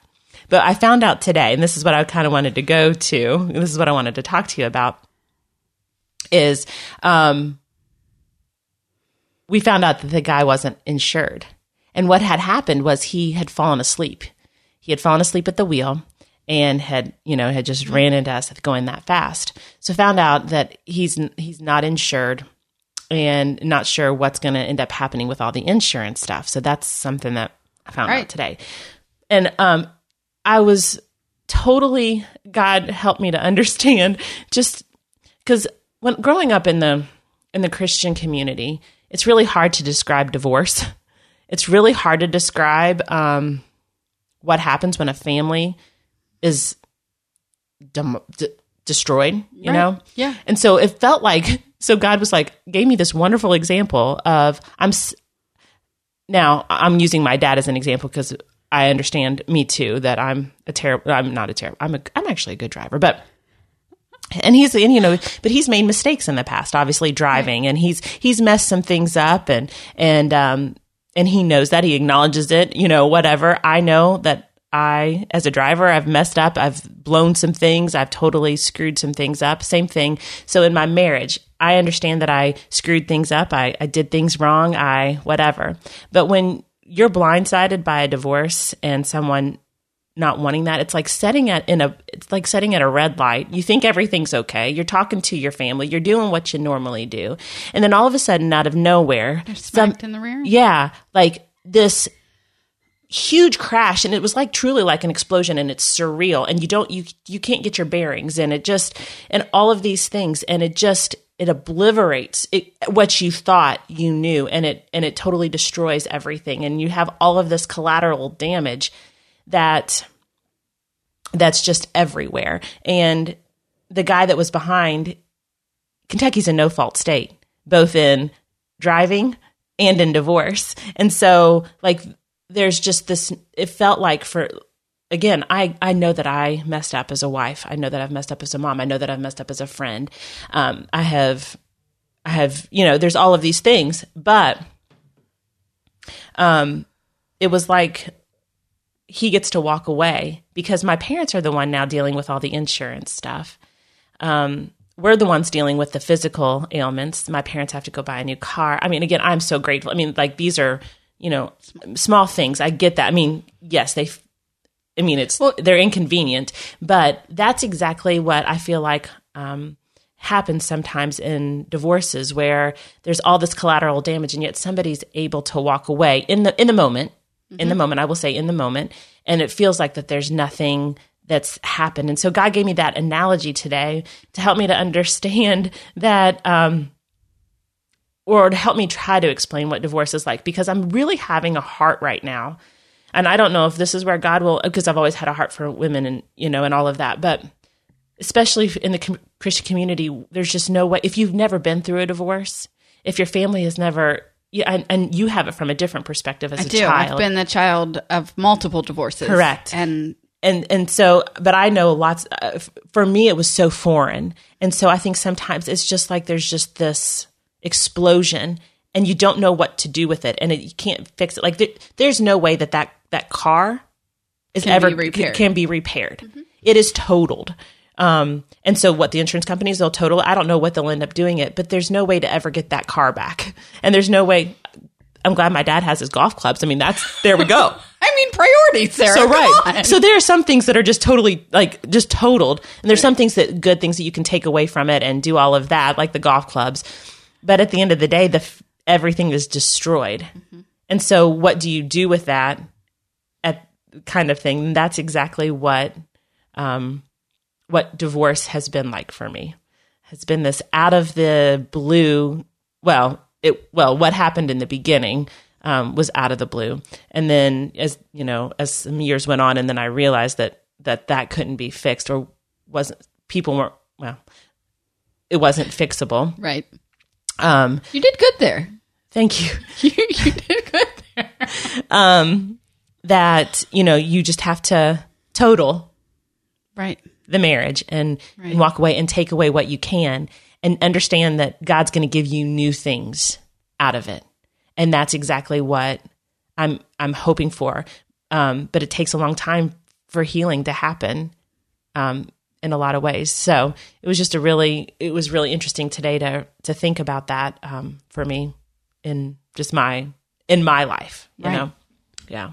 But 0.49 0.63
i 0.63 0.75
found 0.75 1.03
out 1.03 1.21
today 1.21 1.53
and 1.53 1.63
this 1.63 1.77
is 1.77 1.85
what 1.85 1.95
i 1.95 2.05
kind 2.05 2.27
of 2.27 2.33
wanted 2.33 2.57
to 2.57 2.63
go 2.63 2.93
to 2.93 3.49
this 3.53 3.71
is 3.71 3.79
what 3.79 3.89
i 3.89 3.93
wanted 3.93 4.17
to 4.17 4.23
talk 4.23 4.47
to 4.49 4.61
you 4.61 4.67
about 4.67 4.99
is 6.31 6.67
um 7.03 7.59
we 9.49 9.61
found 9.61 9.85
out 9.85 10.01
that 10.01 10.09
the 10.09 10.21
guy 10.21 10.45
wasn't 10.45 10.79
insured. 10.87 11.47
And 11.95 12.09
what 12.09 12.23
had 12.23 12.41
happened 12.41 12.83
was 12.83 13.03
he 13.03 13.33
had 13.33 13.51
fallen 13.51 13.81
asleep. 13.81 14.25
He 14.81 14.93
had 14.93 15.01
fallen 15.01 15.21
asleep 15.21 15.49
at 15.49 15.57
the 15.57 15.65
wheel 15.65 16.03
and 16.47 16.81
had, 16.81 17.15
you 17.25 17.37
know, 17.37 17.51
had 17.51 17.65
just 17.65 17.89
ran 17.89 18.13
into 18.13 18.31
us 18.31 18.53
going 18.63 18.85
that 18.87 19.07
fast. 19.07 19.59
So 19.81 19.95
found 19.95 20.21
out 20.21 20.49
that 20.49 20.79
he's 20.85 21.19
he's 21.37 21.61
not 21.61 21.85
insured 21.85 22.45
and 23.11 23.63
not 23.63 23.87
sure 23.87 24.13
what's 24.13 24.39
going 24.39 24.55
to 24.55 24.61
end 24.61 24.81
up 24.81 24.93
happening 24.93 25.29
with 25.29 25.41
all 25.41 25.53
the 25.53 25.67
insurance 25.67 26.21
stuff. 26.21 26.49
So 26.49 26.61
that's 26.61 26.87
something 26.87 27.35
that 27.35 27.53
I 27.87 27.93
found 27.93 28.11
out 28.13 28.29
today. 28.29 28.59
And 29.31 29.53
um 29.59 29.87
I 30.45 30.61
was 30.61 31.01
totally 31.47 32.27
God 32.51 32.91
helped 32.91 33.21
me 33.21 33.31
to 33.31 33.41
understand 33.41 34.19
just 34.51 34.85
because 35.39 35.67
when 36.01 36.21
growing 36.21 36.53
up 36.53 36.67
in 36.67 36.81
the 36.81 37.05
in 37.55 37.63
the 37.63 37.71
Christian 37.71 38.15
community, 38.15 38.81
it's 39.09 39.27
really 39.27 39.45
hard 39.45 39.73
to 39.75 39.85
describe 39.85 40.33
divorce. 40.33 40.85
It's 41.49 41.69
really 41.69 41.93
hard 41.93 42.21
to 42.21 42.27
describe 42.27 43.03
um, 43.11 43.63
what 44.41 44.61
happens 44.61 44.99
when 44.99 45.09
a 45.09 45.15
family 45.15 45.77
is 46.43 46.77
dem- 47.93 48.19
d- 48.37 48.49
destroyed, 48.85 49.35
you 49.53 49.71
Right. 49.71 49.73
know? 49.73 49.99
Yeah. 50.15 50.35
And 50.47 50.59
so 50.59 50.77
it 50.79 50.99
felt 51.01 51.23
like, 51.23 51.63
so 51.81 51.97
God 51.97 52.21
was 52.21 52.33
like, 52.33 52.53
gave 52.71 52.87
me 52.87 52.97
this 52.97 53.15
wonderful 53.15 53.53
example 53.53 54.21
of, 54.25 54.61
I'm, 54.79 54.91
s- 54.91 55.15
now 56.29 56.65
I'm 56.71 57.01
using 57.01 57.23
my 57.23 57.37
dad 57.37 57.59
as 57.59 57.69
an 57.69 57.77
example 57.77 58.09
because 58.09 58.35
I 58.73 58.91
understand 58.91 59.43
me 59.49 59.65
too, 59.65 60.01
that 60.01 60.19
I'm 60.19 60.53
a 60.67 60.73
terrible, 60.73 61.13
I'm 61.13 61.33
not 61.35 61.51
a 61.51 61.55
terrible, 61.55 61.77
I'm 61.81 61.95
a, 61.95 62.01
I'm 62.17 62.27
actually 62.27 62.55
a 62.55 62.57
good 62.57 62.71
driver, 62.71 62.99
but, 62.99 63.23
and 64.43 64.55
he's, 64.55 64.75
and 64.75 64.93
you 64.93 65.01
know, 65.01 65.17
but 65.43 65.53
he's 65.53 65.69
made 65.69 65.83
mistakes 65.85 66.29
in 66.29 66.35
the 66.35 66.45
past, 66.45 66.75
obviously 66.75 67.13
driving 67.13 67.67
and 67.67 67.77
he's, 67.79 68.05
he's 68.05 68.41
messed 68.41 68.67
some 68.69 68.83
things 68.83 69.17
up 69.17 69.49
and, 69.49 69.71
and, 69.97 70.33
um, 70.33 70.77
and 71.17 71.29
he 71.29 71.43
knows 71.43 71.71
that 71.71 71.85
he 71.85 71.95
acknowledges 71.95 72.51
it, 72.51 72.77
you 72.77 72.89
know, 72.89 73.07
whatever. 73.07 73.59
I 73.65 73.81
know 73.81 74.19
that 74.19 74.51
I, 74.73 75.27
as 75.31 75.47
a 75.47 75.53
driver, 75.53 75.87
I've 75.87 76.09
messed 76.09 76.39
up. 76.39 76.59
I've 76.59 76.83
blown 77.05 77.37
some 77.37 77.53
things. 77.53 77.95
I've 77.95 78.11
totally 78.11 78.57
screwed 78.57 78.99
some 78.99 79.13
things 79.13 79.41
up. 79.41 79.63
Same 79.63 79.87
thing. 79.87 80.19
So 80.47 80.63
in 80.65 80.75
my 80.75 80.87
marriage, 80.87 81.39
I 81.61 81.77
understand 81.77 82.23
that 82.23 82.31
I 82.31 82.55
screwed 82.71 83.07
things 83.07 83.31
up. 83.31 83.53
I, 83.53 83.77
I 83.81 83.87
did 83.87 84.11
things 84.11 84.41
wrong. 84.41 84.75
I, 84.75 85.15
whatever. 85.23 85.77
But 86.11 86.27
when 86.27 86.65
you're 86.83 87.09
blindsided 87.09 87.85
by 87.85 88.03
a 88.03 88.09
divorce 88.09 88.75
and 88.83 89.07
someone 89.07 89.59
not 90.17 90.39
wanting 90.39 90.65
that, 90.65 90.81
it's 90.81 90.95
like 90.95 91.09
setting 91.09 91.51
at 91.51 91.69
in 91.69 91.81
a, 91.81 91.97
it's 92.09 92.31
like 92.31 92.47
setting 92.47 92.75
at 92.75 92.83
a 92.83 92.89
red 92.89 93.19
light. 93.19 93.51
You 93.53 93.63
think 93.63 93.85
everything's 93.85 94.33
okay. 94.33 94.71
You're 94.71 94.85
talking 94.85 95.21
to 95.23 95.37
your 95.37 95.53
family. 95.53 95.89
You're 95.89 96.01
doing 96.01 96.31
what 96.31 96.53
you 96.53 96.59
normally 96.59 97.07
do. 97.07 97.37
And 97.73 97.83
then 97.83 97.93
all 97.93 98.07
of 98.07 98.15
a 98.15 98.19
sudden, 98.19 98.53
out 98.53 98.67
of 98.67 98.75
nowhere, 98.75 99.43
some, 99.55 99.95
in 100.01 100.13
the 100.13 100.21
rear. 100.21 100.43
yeah, 100.45 100.91
like 101.13 101.49
this 101.65 102.09
huge 103.09 103.59
crash 103.59 104.05
and 104.05 104.13
it 104.13 104.23
was 104.23 104.35
like 104.35 104.53
truly 104.53 104.83
like 104.83 105.05
an 105.05 105.11
explosion 105.11 105.57
and 105.57 105.71
it's 105.71 105.87
surreal 105.87 106.49
and 106.49 106.61
you 106.61 106.67
don't 106.67 106.91
you 106.91 107.05
you 107.29 107.39
can't 107.39 107.63
get 107.63 107.79
your 107.79 107.85
bearings 107.85 108.41
and 108.41 108.53
it 108.53 108.65
just 108.65 108.99
and 109.31 109.47
all 109.53 109.71
of 109.71 109.83
these 109.83 110.09
things 110.09 110.43
and 110.45 110.65
it 110.65 110.75
just 110.75 111.15
it 111.39 111.49
obliterates 111.49 112.49
it, 112.51 112.73
what 112.89 113.21
you 113.21 113.31
thought 113.31 113.81
you 113.89 114.13
knew 114.13 114.49
and 114.49 114.67
it 114.67 114.89
and 114.93 115.05
it 115.05 115.15
totally 115.15 115.49
destroys 115.49 116.09
everything 116.09 116.65
and 116.65 116.81
you 116.81 116.89
have 116.89 117.09
all 117.21 117.39
of 117.39 117.49
this 117.49 117.67
collateral 117.67 118.31
damage 118.31 118.91
that 119.47 120.07
that's 121.33 121.63
just 121.63 121.89
everywhere 121.95 122.61
and 122.85 123.37
the 123.91 124.03
guy 124.03 124.27
that 124.27 124.37
was 124.37 124.51
behind 124.51 125.17
Kentucky's 126.09 126.49
a 126.49 126.53
no 126.53 126.69
fault 126.69 126.97
state, 126.97 127.33
both 127.67 127.95
in 127.95 128.31
driving 128.81 129.37
and 129.79 130.01
in 130.01 130.13
divorce. 130.13 130.75
And 130.97 131.13
so, 131.13 131.65
like, 131.83 132.03
there's 132.49 132.79
just 132.79 133.07
this, 133.07 133.33
it 133.57 133.67
felt 133.67 134.01
like 134.01 134.25
for, 134.25 134.49
again, 135.11 135.45
I, 135.49 135.77
I 135.81 135.93
know 135.93 136.13
that 136.13 136.27
I 136.27 136.63
messed 136.67 136.95
up 136.95 137.11
as 137.11 137.23
a 137.23 137.29
wife. 137.29 137.67
I 137.69 137.77
know 137.77 137.89
that 137.89 138.01
I've 138.01 138.13
messed 138.13 138.33
up 138.33 138.43
as 138.43 138.55
a 138.55 138.59
mom. 138.59 138.81
I 138.81 138.85
know 138.85 138.99
that 138.99 139.11
I've 139.11 139.21
messed 139.21 139.41
up 139.41 139.51
as 139.51 139.61
a 139.61 139.67
friend. 139.67 140.11
Um, 140.51 140.87
I 140.93 141.03
have, 141.03 141.57
I 142.25 142.31
have, 142.31 142.69
you 142.71 142.85
know, 142.85 142.99
there's 142.99 143.17
all 143.17 143.35
of 143.35 143.41
these 143.41 143.61
things, 143.61 144.05
but, 144.15 144.61
um, 146.37 146.85
it 147.41 147.49
was 147.49 147.69
like 147.69 148.09
he 149.15 149.31
gets 149.31 149.51
to 149.51 149.61
walk 149.61 149.87
away 149.87 150.43
because 150.55 150.83
my 150.83 150.97
parents 150.97 151.37
are 151.37 151.41
the 151.41 151.53
one 151.53 151.71
now 151.71 151.85
dealing 151.85 152.17
with 152.17 152.29
all 152.29 152.41
the 152.41 152.53
insurance 152.53 153.13
stuff 153.13 153.59
um, 154.21 154.71
we're 154.97 155.17
the 155.17 155.27
ones 155.27 155.51
dealing 155.51 155.77
with 155.77 155.93
the 155.93 156.01
physical 156.01 156.67
ailments. 156.71 157.29
My 157.29 157.43
parents 157.43 157.73
have 157.73 157.85
to 157.85 157.91
go 157.91 158.03
buy 158.03 158.21
a 158.21 158.25
new 158.25 158.37
car. 158.37 158.79
I 158.81 158.89
mean, 158.89 159.03
again, 159.03 159.21
I'm 159.23 159.41
so 159.41 159.59
grateful. 159.59 159.91
I 159.91 159.95
mean, 159.95 160.15
like 160.17 160.37
these 160.37 160.59
are, 160.59 160.81
you 161.19 161.31
know, 161.31 161.53
small 161.95 162.27
things. 162.27 162.61
I 162.61 162.71
get 162.71 162.97
that. 162.97 163.09
I 163.09 163.11
mean, 163.11 163.43
yes, 163.61 163.95
they, 163.95 164.09
I 164.97 165.03
mean, 165.03 165.19
it's, 165.19 165.41
they're 165.59 165.79
inconvenient, 165.79 166.53
but 166.81 167.25
that's 167.29 167.65
exactly 167.65 168.21
what 168.21 168.49
I 168.49 168.59
feel 168.59 168.81
like, 168.81 169.11
um, 169.35 169.77
happens 170.17 170.65
sometimes 170.65 171.21
in 171.21 171.67
divorces 171.69 172.33
where 172.33 172.73
there's 173.03 173.21
all 173.21 173.39
this 173.39 173.53
collateral 173.53 174.01
damage 174.01 174.33
and 174.33 174.43
yet 174.43 174.57
somebody's 174.57 175.05
able 175.13 175.43
to 175.43 175.61
walk 175.61 175.89
away 175.89 176.25
in 176.29 176.45
the, 176.45 176.59
in 176.59 176.67
the 176.67 176.73
moment, 176.73 177.13
in 177.51 177.69
the 177.69 177.75
moment, 177.75 178.01
I 178.01 178.05
will 178.05 178.15
say 178.15 178.35
in 178.35 178.47
the 178.47 178.53
moment. 178.53 178.93
And 179.27 179.41
it 179.41 179.51
feels 179.51 179.79
like 179.79 179.95
that 179.95 180.09
there's 180.09 180.31
nothing 180.31 180.99
that's 181.27 181.59
happened. 181.63 182.09
And 182.09 182.19
so 182.19 182.31
God 182.31 182.53
gave 182.53 182.67
me 182.67 182.75
that 182.75 182.99
analogy 182.99 183.53
today 183.53 184.05
to 184.35 184.41
help 184.41 184.59
me 184.59 184.67
to 184.67 184.77
understand 184.77 185.71
that, 185.97 186.45
um, 186.47 186.91
or 188.27 188.49
to 188.49 188.57
help 188.57 188.77
me 188.77 188.87
try 188.87 189.21
to 189.21 189.29
explain 189.29 189.69
what 189.69 189.83
divorce 189.83 190.15
is 190.15 190.27
like, 190.27 190.45
because 190.45 190.69
I'm 190.69 190.89
really 190.89 191.17
having 191.17 191.57
a 191.57 191.61
heart 191.61 192.01
right 192.01 192.25
now. 192.25 192.59
And 193.13 193.29
I 193.29 193.37
don't 193.37 193.53
know 193.53 193.67
if 193.67 193.77
this 193.77 193.95
is 193.95 194.05
where 194.05 194.19
God 194.19 194.43
will, 194.43 194.61
because 194.65 194.89
I've 194.89 194.97
always 194.97 195.15
had 195.15 195.29
a 195.29 195.35
heart 195.35 195.53
for 195.53 195.71
women 195.71 196.07
and, 196.07 196.23
you 196.37 196.51
know, 196.51 196.65
and 196.65 196.75
all 196.75 196.89
of 196.89 196.97
that. 196.99 197.21
But 197.21 197.45
especially 198.19 198.71
in 198.83 198.93
the 198.93 198.99
com- 198.99 199.21
Christian 199.39 199.67
community, 199.67 200.25
there's 200.31 200.51
just 200.51 200.71
no 200.71 200.87
way, 200.87 201.01
if 201.03 201.19
you've 201.19 201.35
never 201.35 201.59
been 201.59 201.83
through 201.83 202.01
a 202.01 202.07
divorce, 202.07 202.67
if 203.05 203.19
your 203.19 203.27
family 203.27 203.65
has 203.65 203.79
never, 203.79 204.23
yeah, 204.55 204.73
and, 204.73 204.87
and 204.89 205.15
you 205.15 205.27
have 205.27 205.49
it 205.49 205.53
from 205.53 205.69
a 205.69 205.75
different 205.75 206.07
perspective 206.07 206.53
as 206.53 206.61
I 206.61 206.63
a 206.63 206.69
do. 206.69 206.79
child. 206.79 207.11
I've 207.13 207.19
been 207.19 207.35
the 207.35 207.45
child 207.45 208.01
of 208.09 208.33
multiple 208.39 208.83
divorces. 208.83 209.27
Correct. 209.27 209.75
And 209.75 210.15
and 210.45 210.67
and 210.71 210.91
so 210.91 211.25
but 211.41 211.55
i 211.55 211.71
know 211.71 211.95
lots 211.95 212.27
uh, 212.43 212.59
for 212.93 213.07
me 213.07 213.29
it 213.29 213.37
was 213.37 213.49
so 213.49 213.71
foreign 213.71 214.35
and 214.61 214.75
so 214.75 214.91
i 214.91 214.99
think 214.99 215.17
sometimes 215.17 215.69
it's 215.69 215.87
just 215.87 216.11
like 216.11 216.27
there's 216.27 216.49
just 216.49 216.77
this 216.77 217.27
explosion 217.63 218.61
and 218.95 219.09
you 219.09 219.15
don't 219.15 219.39
know 219.39 219.53
what 219.53 219.79
to 219.79 219.89
do 219.89 220.07
with 220.07 220.27
it 220.27 220.39
and 220.43 220.53
it, 220.53 220.61
you 220.61 220.71
can't 220.77 221.09
fix 221.17 221.39
it 221.39 221.43
like 221.43 221.57
there, 221.57 221.69
there's 221.97 222.21
no 222.21 222.37
way 222.37 222.57
that 222.57 222.73
that 222.73 222.93
that 223.09 223.31
car 223.31 223.81
is 224.53 224.65
Can 224.65 224.73
ever 224.73 224.89
be 224.91 224.95
repaired. 224.95 225.35
can 225.35 225.55
be 225.55 225.65
repaired 225.65 226.31
It 226.63 226.77
is 226.77 226.93
totaled 226.93 227.55
um 227.99 228.43
and 228.65 228.77
so 228.79 228.93
what 228.93 229.13
the 229.13 229.21
insurance 229.21 229.45
companies 229.45 229.79
they'll 229.79 229.91
total 229.91 230.21
i 230.21 230.35
don't 230.35 230.47
know 230.47 230.59
what 230.59 230.75
they'll 230.75 230.91
end 230.91 231.03
up 231.03 231.15
doing 231.15 231.39
it 231.39 231.55
but 231.55 231.69
there's 231.69 231.91
no 231.91 232.05
way 232.05 232.19
to 232.19 232.31
ever 232.31 232.51
get 232.51 232.71
that 232.71 232.87
car 232.87 233.13
back 233.13 233.55
and 233.83 233.95
there's 233.95 234.11
no 234.11 234.25
way 234.25 234.57
i'm 235.25 235.35
glad 235.35 235.53
my 235.53 235.63
dad 235.63 235.83
has 235.83 236.01
his 236.01 236.09
golf 236.09 236.35
clubs 236.37 236.63
i 236.65 236.67
mean 236.67 236.79
that's 236.79 237.23
there 237.23 237.37
we 237.37 237.45
go 237.45 237.75
I 238.07 238.13
mean, 238.17 238.31
priorities, 238.33 238.95
Sarah. 238.95 239.15
so 239.15 239.27
right. 239.29 239.87
So 239.87 239.99
there 239.99 240.15
are 240.15 240.21
some 240.21 240.45
things 240.45 240.67
that 240.67 240.77
are 240.77 240.83
just 240.83 241.01
totally 241.01 241.47
like 241.53 241.89
just 241.89 242.11
totaled, 242.11 242.61
and 242.83 242.91
there's 242.91 243.01
some 243.01 243.15
things 243.15 243.35
that 243.37 243.63
good 243.63 243.81
things 243.81 243.97
that 243.97 244.03
you 244.03 244.13
can 244.13 244.25
take 244.25 244.45
away 244.45 244.67
from 244.67 244.91
it 244.91 245.03
and 245.03 245.23
do 245.23 245.39
all 245.39 245.55
of 245.55 245.71
that, 245.71 245.97
like 245.97 246.13
the 246.13 246.19
golf 246.19 246.47
clubs. 246.47 246.85
But 247.43 247.61
at 247.61 247.71
the 247.71 247.81
end 247.81 247.93
of 247.93 247.99
the 248.01 248.07
day, 248.07 248.29
the 248.29 248.37
f- 248.41 248.63
everything 248.87 249.31
is 249.31 249.47
destroyed, 249.47 250.21
Mm-hmm. 250.21 250.61
and 250.91 251.03
so 251.03 251.29
what 251.31 251.59
do 251.59 251.71
you 251.71 251.83
do 251.83 252.07
with 252.11 252.27
that? 252.27 252.61
At 253.43 253.67
kind 254.05 254.31
of 254.31 254.39
thing. 254.39 254.59
And 254.67 254.77
that's 254.77 254.99
exactly 254.99 255.51
what 255.51 255.97
um, 256.57 257.03
what 257.69 257.97
divorce 257.97 258.47
has 258.49 258.69
been 258.69 258.91
like 258.91 259.11
for 259.11 259.29
me. 259.29 259.55
Has 260.09 260.25
been 260.25 260.43
this 260.43 260.61
out 260.73 260.95
of 260.95 261.15
the 261.15 261.67
blue. 261.71 262.45
Well, 262.83 263.21
it 263.43 263.69
well, 263.73 263.97
what 263.97 264.13
happened 264.13 264.51
in 264.51 264.59
the 264.59 264.67
beginning 264.67 265.29
um, 265.63 265.95
was 265.95 266.11
out 266.15 266.31
of 266.31 266.39
the 266.39 266.47
blue, 266.47 266.83
and 267.11 267.29
then 267.29 267.73
as 267.77 267.99
you 268.13 268.23
know, 268.25 268.53
as 268.59 268.73
some 268.73 269.01
years 269.01 269.27
went 269.27 269.41
on, 269.41 269.57
and 269.57 269.69
then 269.69 269.79
I 269.79 269.87
realized 269.87 270.37
that 270.39 270.63
that 270.81 271.09
that 271.09 271.31
couldn't 271.31 271.57
be 271.57 271.71
fixed 271.71 272.11
or 272.11 272.29
wasn't. 272.69 273.01
People 273.29 273.57
weren't 273.57 273.73
well. 273.99 274.19
It 275.31 275.39
wasn't 275.39 275.69
fixable. 275.69 276.35
right. 276.39 276.67
Um, 277.39 277.81
You 277.93 278.01
did 278.03 278.17
good 278.19 278.35
there. 278.39 278.69
thank 279.11 279.41
you. 279.41 279.51
You, 279.81 279.91
you 279.97 280.31
did 280.33 280.71
good 280.71 280.89
there. 281.17 281.31
That 283.05 283.65
you 283.71 283.85
know, 283.85 283.97
you 283.97 284.23
just 284.23 284.41
have 284.43 284.63
to 284.63 285.05
total 285.33 285.93
Right. 286.77 286.99
The 287.29 287.39
marriage 287.39 287.85
and, 287.89 288.21
Right. 288.37 288.51
and 288.51 288.61
walk 288.61 288.79
away 288.79 288.97
and 288.97 289.09
take 289.09 289.33
away 289.33 289.51
what 289.51 289.67
you 289.69 289.79
can 289.79 290.29
and 290.63 290.83
understand 290.83 291.41
that 291.41 291.63
God's 291.65 291.91
going 291.91 292.09
to 292.09 292.13
give 292.13 292.27
you 292.27 292.45
new 292.45 292.73
things 292.73 293.39
out 293.81 293.95
of 293.95 294.09
it. 294.09 294.25
And 294.77 294.93
that's 294.93 295.15
exactly 295.15 295.61
what 295.61 296.01
I'm 296.57 296.81
I'm 296.99 297.13
hoping 297.13 297.51
for. 297.51 297.85
Um, 298.31 298.69
but 298.73 298.83
it 298.83 298.91
takes 298.91 299.13
a 299.13 299.19
long 299.19 299.35
time 299.35 299.75
for 300.09 300.23
healing 300.23 300.65
to 300.65 300.73
happen 300.73 301.33
um, 301.95 302.29
in 302.63 302.73
a 302.73 302.79
lot 302.79 302.95
of 302.95 303.03
ways. 303.03 303.31
So 303.31 303.75
it 304.03 304.09
was 304.09 304.19
just 304.19 304.35
a 304.35 304.41
really 304.41 304.95
it 305.01 305.13
was 305.13 305.31
really 305.31 305.53
interesting 305.53 305.91
today 305.91 306.19
to 306.19 306.47
to 306.65 306.75
think 306.75 306.99
about 307.01 307.27
that 307.29 307.59
um, 307.63 307.99
for 308.11 308.25
me 308.25 308.55
in 309.03 309.37
just 309.55 309.73
my 309.73 310.09
in 310.49 310.65
my 310.65 310.85
life. 310.85 311.29
You 311.37 311.45
Right. 311.47 311.53
know, 311.53 311.73
yeah. 312.29 312.51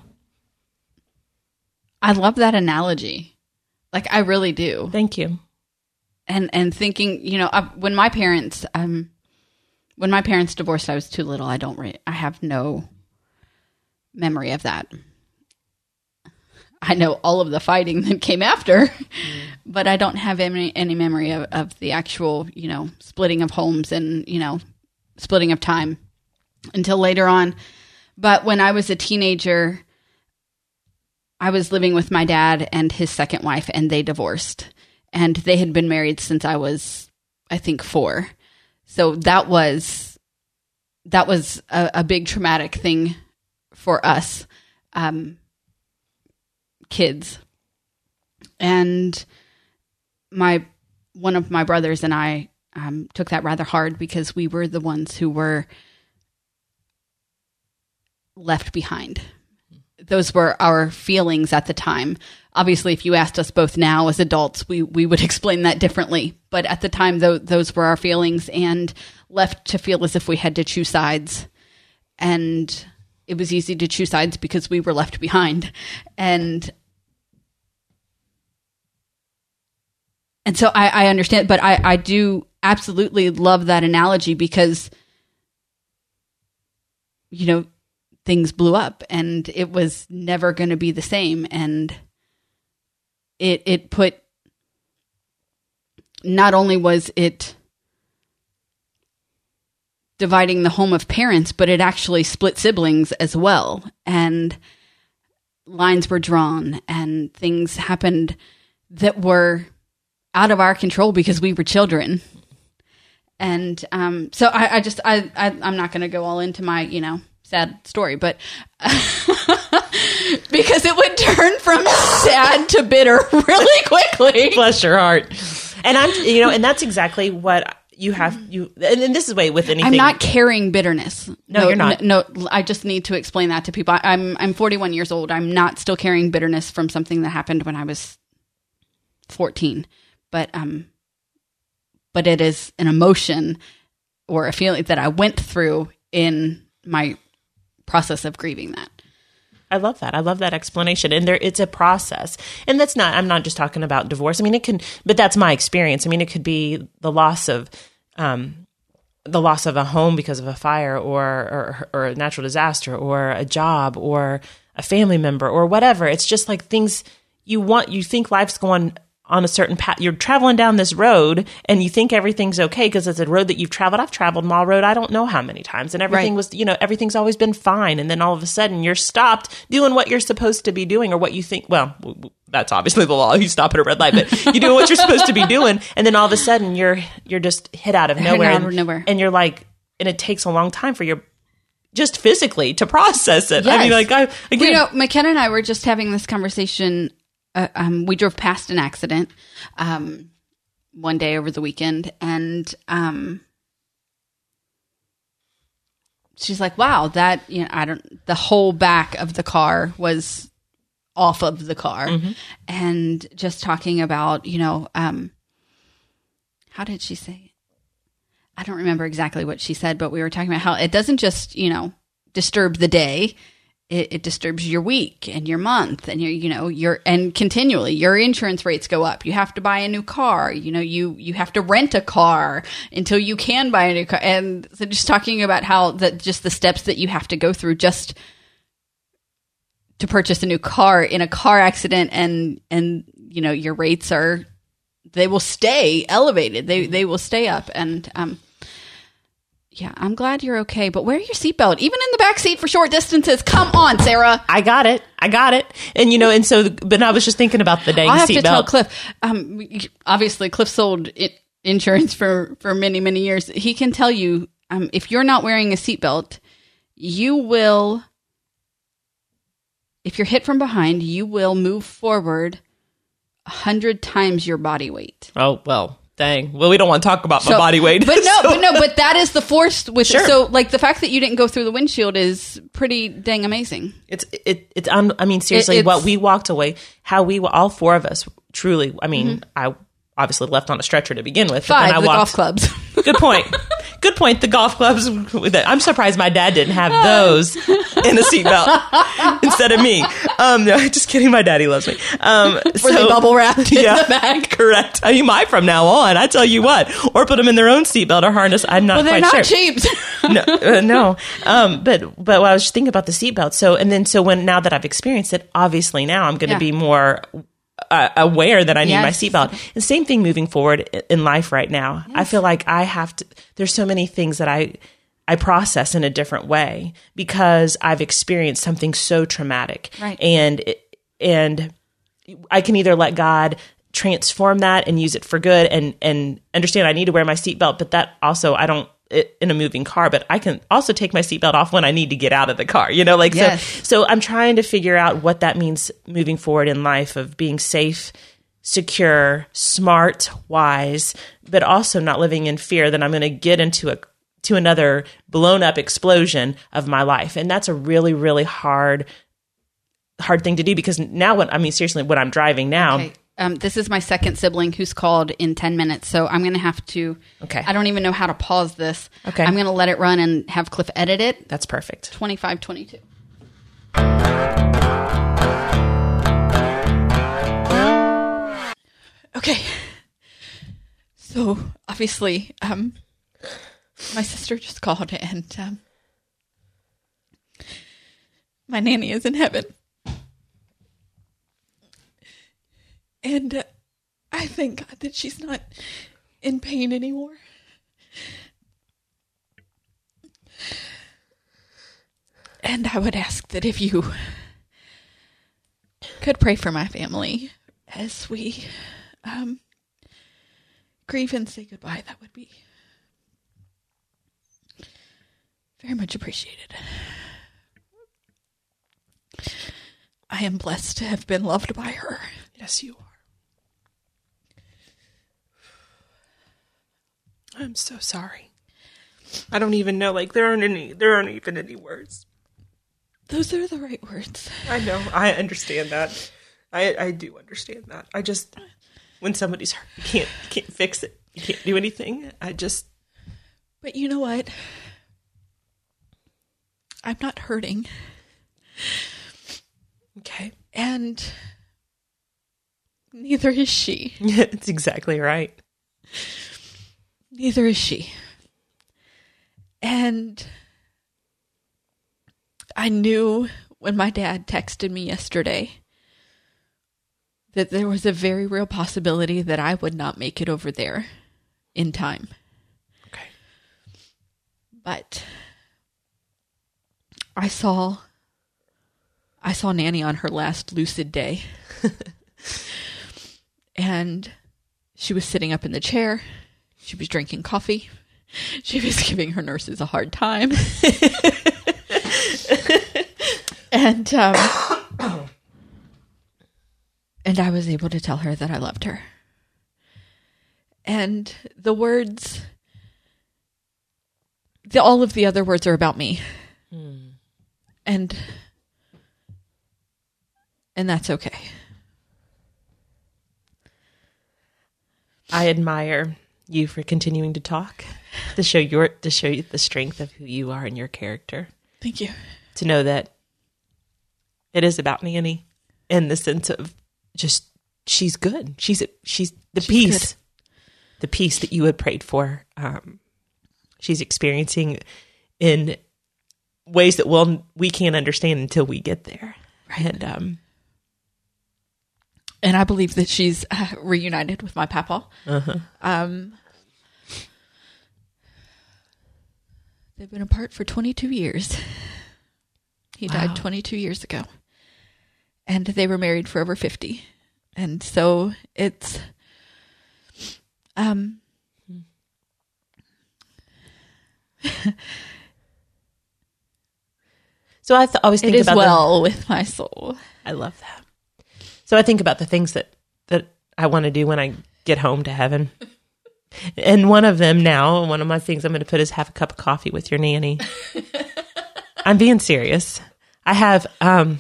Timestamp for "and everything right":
175.94-176.38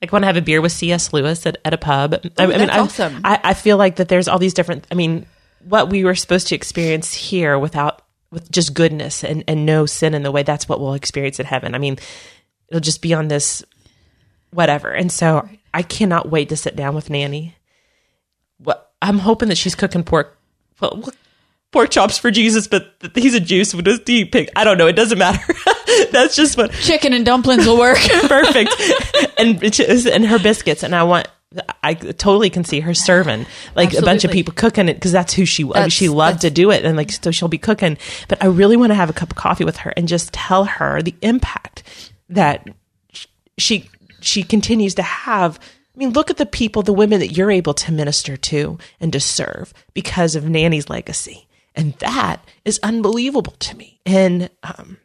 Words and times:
like 0.00 0.12
when 0.12 0.24
I 0.24 0.28
have 0.28 0.36
a 0.36 0.42
beer 0.42 0.60
with 0.60 0.72
C.S. 0.72 1.12
Lewis 1.12 1.46
at, 1.46 1.58
at 1.64 1.74
a 1.74 1.78
pub. 1.78 2.14
I, 2.38 2.44
I 2.44 2.46
mean, 2.46 2.58
that's 2.58 2.72
I'm- 2.72 2.84
awesome. 2.84 3.20
I, 3.24 3.40
I 3.44 3.54
feel 3.54 3.76
like 3.76 3.96
that 3.96 4.08
there's 4.08 4.28
all 4.28 4.38
these 4.38 4.54
different. 4.54 4.86
I 4.90 4.94
mean, 4.94 5.26
what 5.62 5.90
we 5.90 6.04
were 6.04 6.14
supposed 6.14 6.48
to 6.48 6.54
experience 6.54 7.12
here 7.12 7.58
without 7.58 8.02
with 8.30 8.50
just 8.50 8.74
goodness 8.74 9.24
and 9.24 9.44
and 9.46 9.66
no 9.66 9.86
sin 9.86 10.14
in 10.14 10.22
the 10.22 10.30
way. 10.32 10.42
That's 10.42 10.68
what 10.68 10.80
we'll 10.80 10.94
experience 10.94 11.38
in 11.38 11.46
heaven. 11.46 11.74
I 11.74 11.78
mean, 11.78 11.98
it'll 12.68 12.80
just 12.80 13.02
be 13.02 13.12
on 13.14 13.28
this 13.28 13.62
whatever. 14.52 14.90
And 14.90 15.12
so 15.12 15.48
I 15.72 15.82
cannot 15.82 16.30
wait 16.30 16.48
to 16.48 16.56
sit 16.56 16.76
down 16.76 16.94
with 16.94 17.10
Nanny. 17.10 17.54
What 18.58 18.89
I'm 19.02 19.18
hoping 19.18 19.48
that 19.48 19.58
she's 19.58 19.74
cooking 19.74 20.04
pork. 20.04 20.36
Well, 20.80 21.08
pork 21.72 21.90
chops 21.90 22.18
for 22.18 22.30
Jesus, 22.30 22.66
but 22.66 22.94
he's 23.14 23.34
a 23.34 23.40
Jew, 23.40 23.64
so 23.64 23.78
what 23.78 23.84
does 23.84 24.00
he 24.06 24.24
pick? 24.24 24.50
I 24.56 24.64
don't 24.64 24.78
know. 24.78 24.86
It 24.86 24.96
doesn't 24.96 25.18
matter. 25.18 25.52
That's 26.10 26.36
just 26.36 26.56
what 26.56 26.72
Chicken 26.72 27.12
and 27.12 27.24
dumplings 27.24 27.66
will 27.66 27.78
work. 27.78 27.98
perfect. 28.22 28.70
and 29.38 29.62
and 30.06 30.26
her 30.26 30.38
biscuits, 30.38 30.82
and 30.82 30.94
I 30.94 31.02
want. 31.04 31.28
I 31.82 31.94
totally 31.94 32.48
can 32.48 32.62
see 32.62 32.78
her 32.78 32.94
serving 32.94 33.44
like 33.74 33.92
a 33.92 34.02
bunch 34.02 34.24
of 34.24 34.30
people 34.30 34.54
cooking 34.54 34.88
it 34.88 34.94
because 34.94 35.10
that's 35.10 35.34
who 35.34 35.44
she 35.44 35.64
was. 35.64 35.74
That's- 35.74 35.92
She 35.92 36.08
loved 36.08 36.42
to 36.42 36.50
do 36.50 36.70
it, 36.70 36.84
and 36.84 36.96
like 36.96 37.10
so 37.10 37.32
she'll 37.32 37.48
be 37.48 37.58
cooking. 37.58 37.98
But 38.28 38.40
I 38.40 38.46
really 38.46 38.76
want 38.76 38.90
to 38.90 38.94
have 38.94 39.10
a 39.10 39.12
cup 39.12 39.30
of 39.30 39.36
coffee 39.36 39.64
with 39.64 39.78
her 39.78 39.92
and 39.96 40.06
just 40.06 40.32
tell 40.32 40.64
her 40.64 41.02
the 41.02 41.14
impact 41.22 41.82
that 42.28 42.68
she 43.58 43.90
she 44.20 44.44
continues 44.44 44.94
to 44.94 45.02
have 45.02 45.58
I 45.94 45.98
mean, 45.98 46.10
look 46.10 46.30
at 46.30 46.36
the 46.36 46.46
people, 46.46 46.82
the 46.82 46.92
women 46.92 47.20
that 47.20 47.36
you're 47.36 47.50
able 47.50 47.74
to 47.74 47.92
minister 47.92 48.36
to 48.36 48.78
and 49.00 49.12
to 49.12 49.20
serve 49.20 49.74
because 49.92 50.36
of 50.36 50.48
Nanny's 50.48 50.88
legacy. 50.88 51.48
And 51.74 51.94
that 51.94 52.44
is 52.64 52.80
unbelievable 52.82 53.54
to 53.60 53.76
me. 53.76 54.00
And, 54.06 54.50
um, 54.62 54.98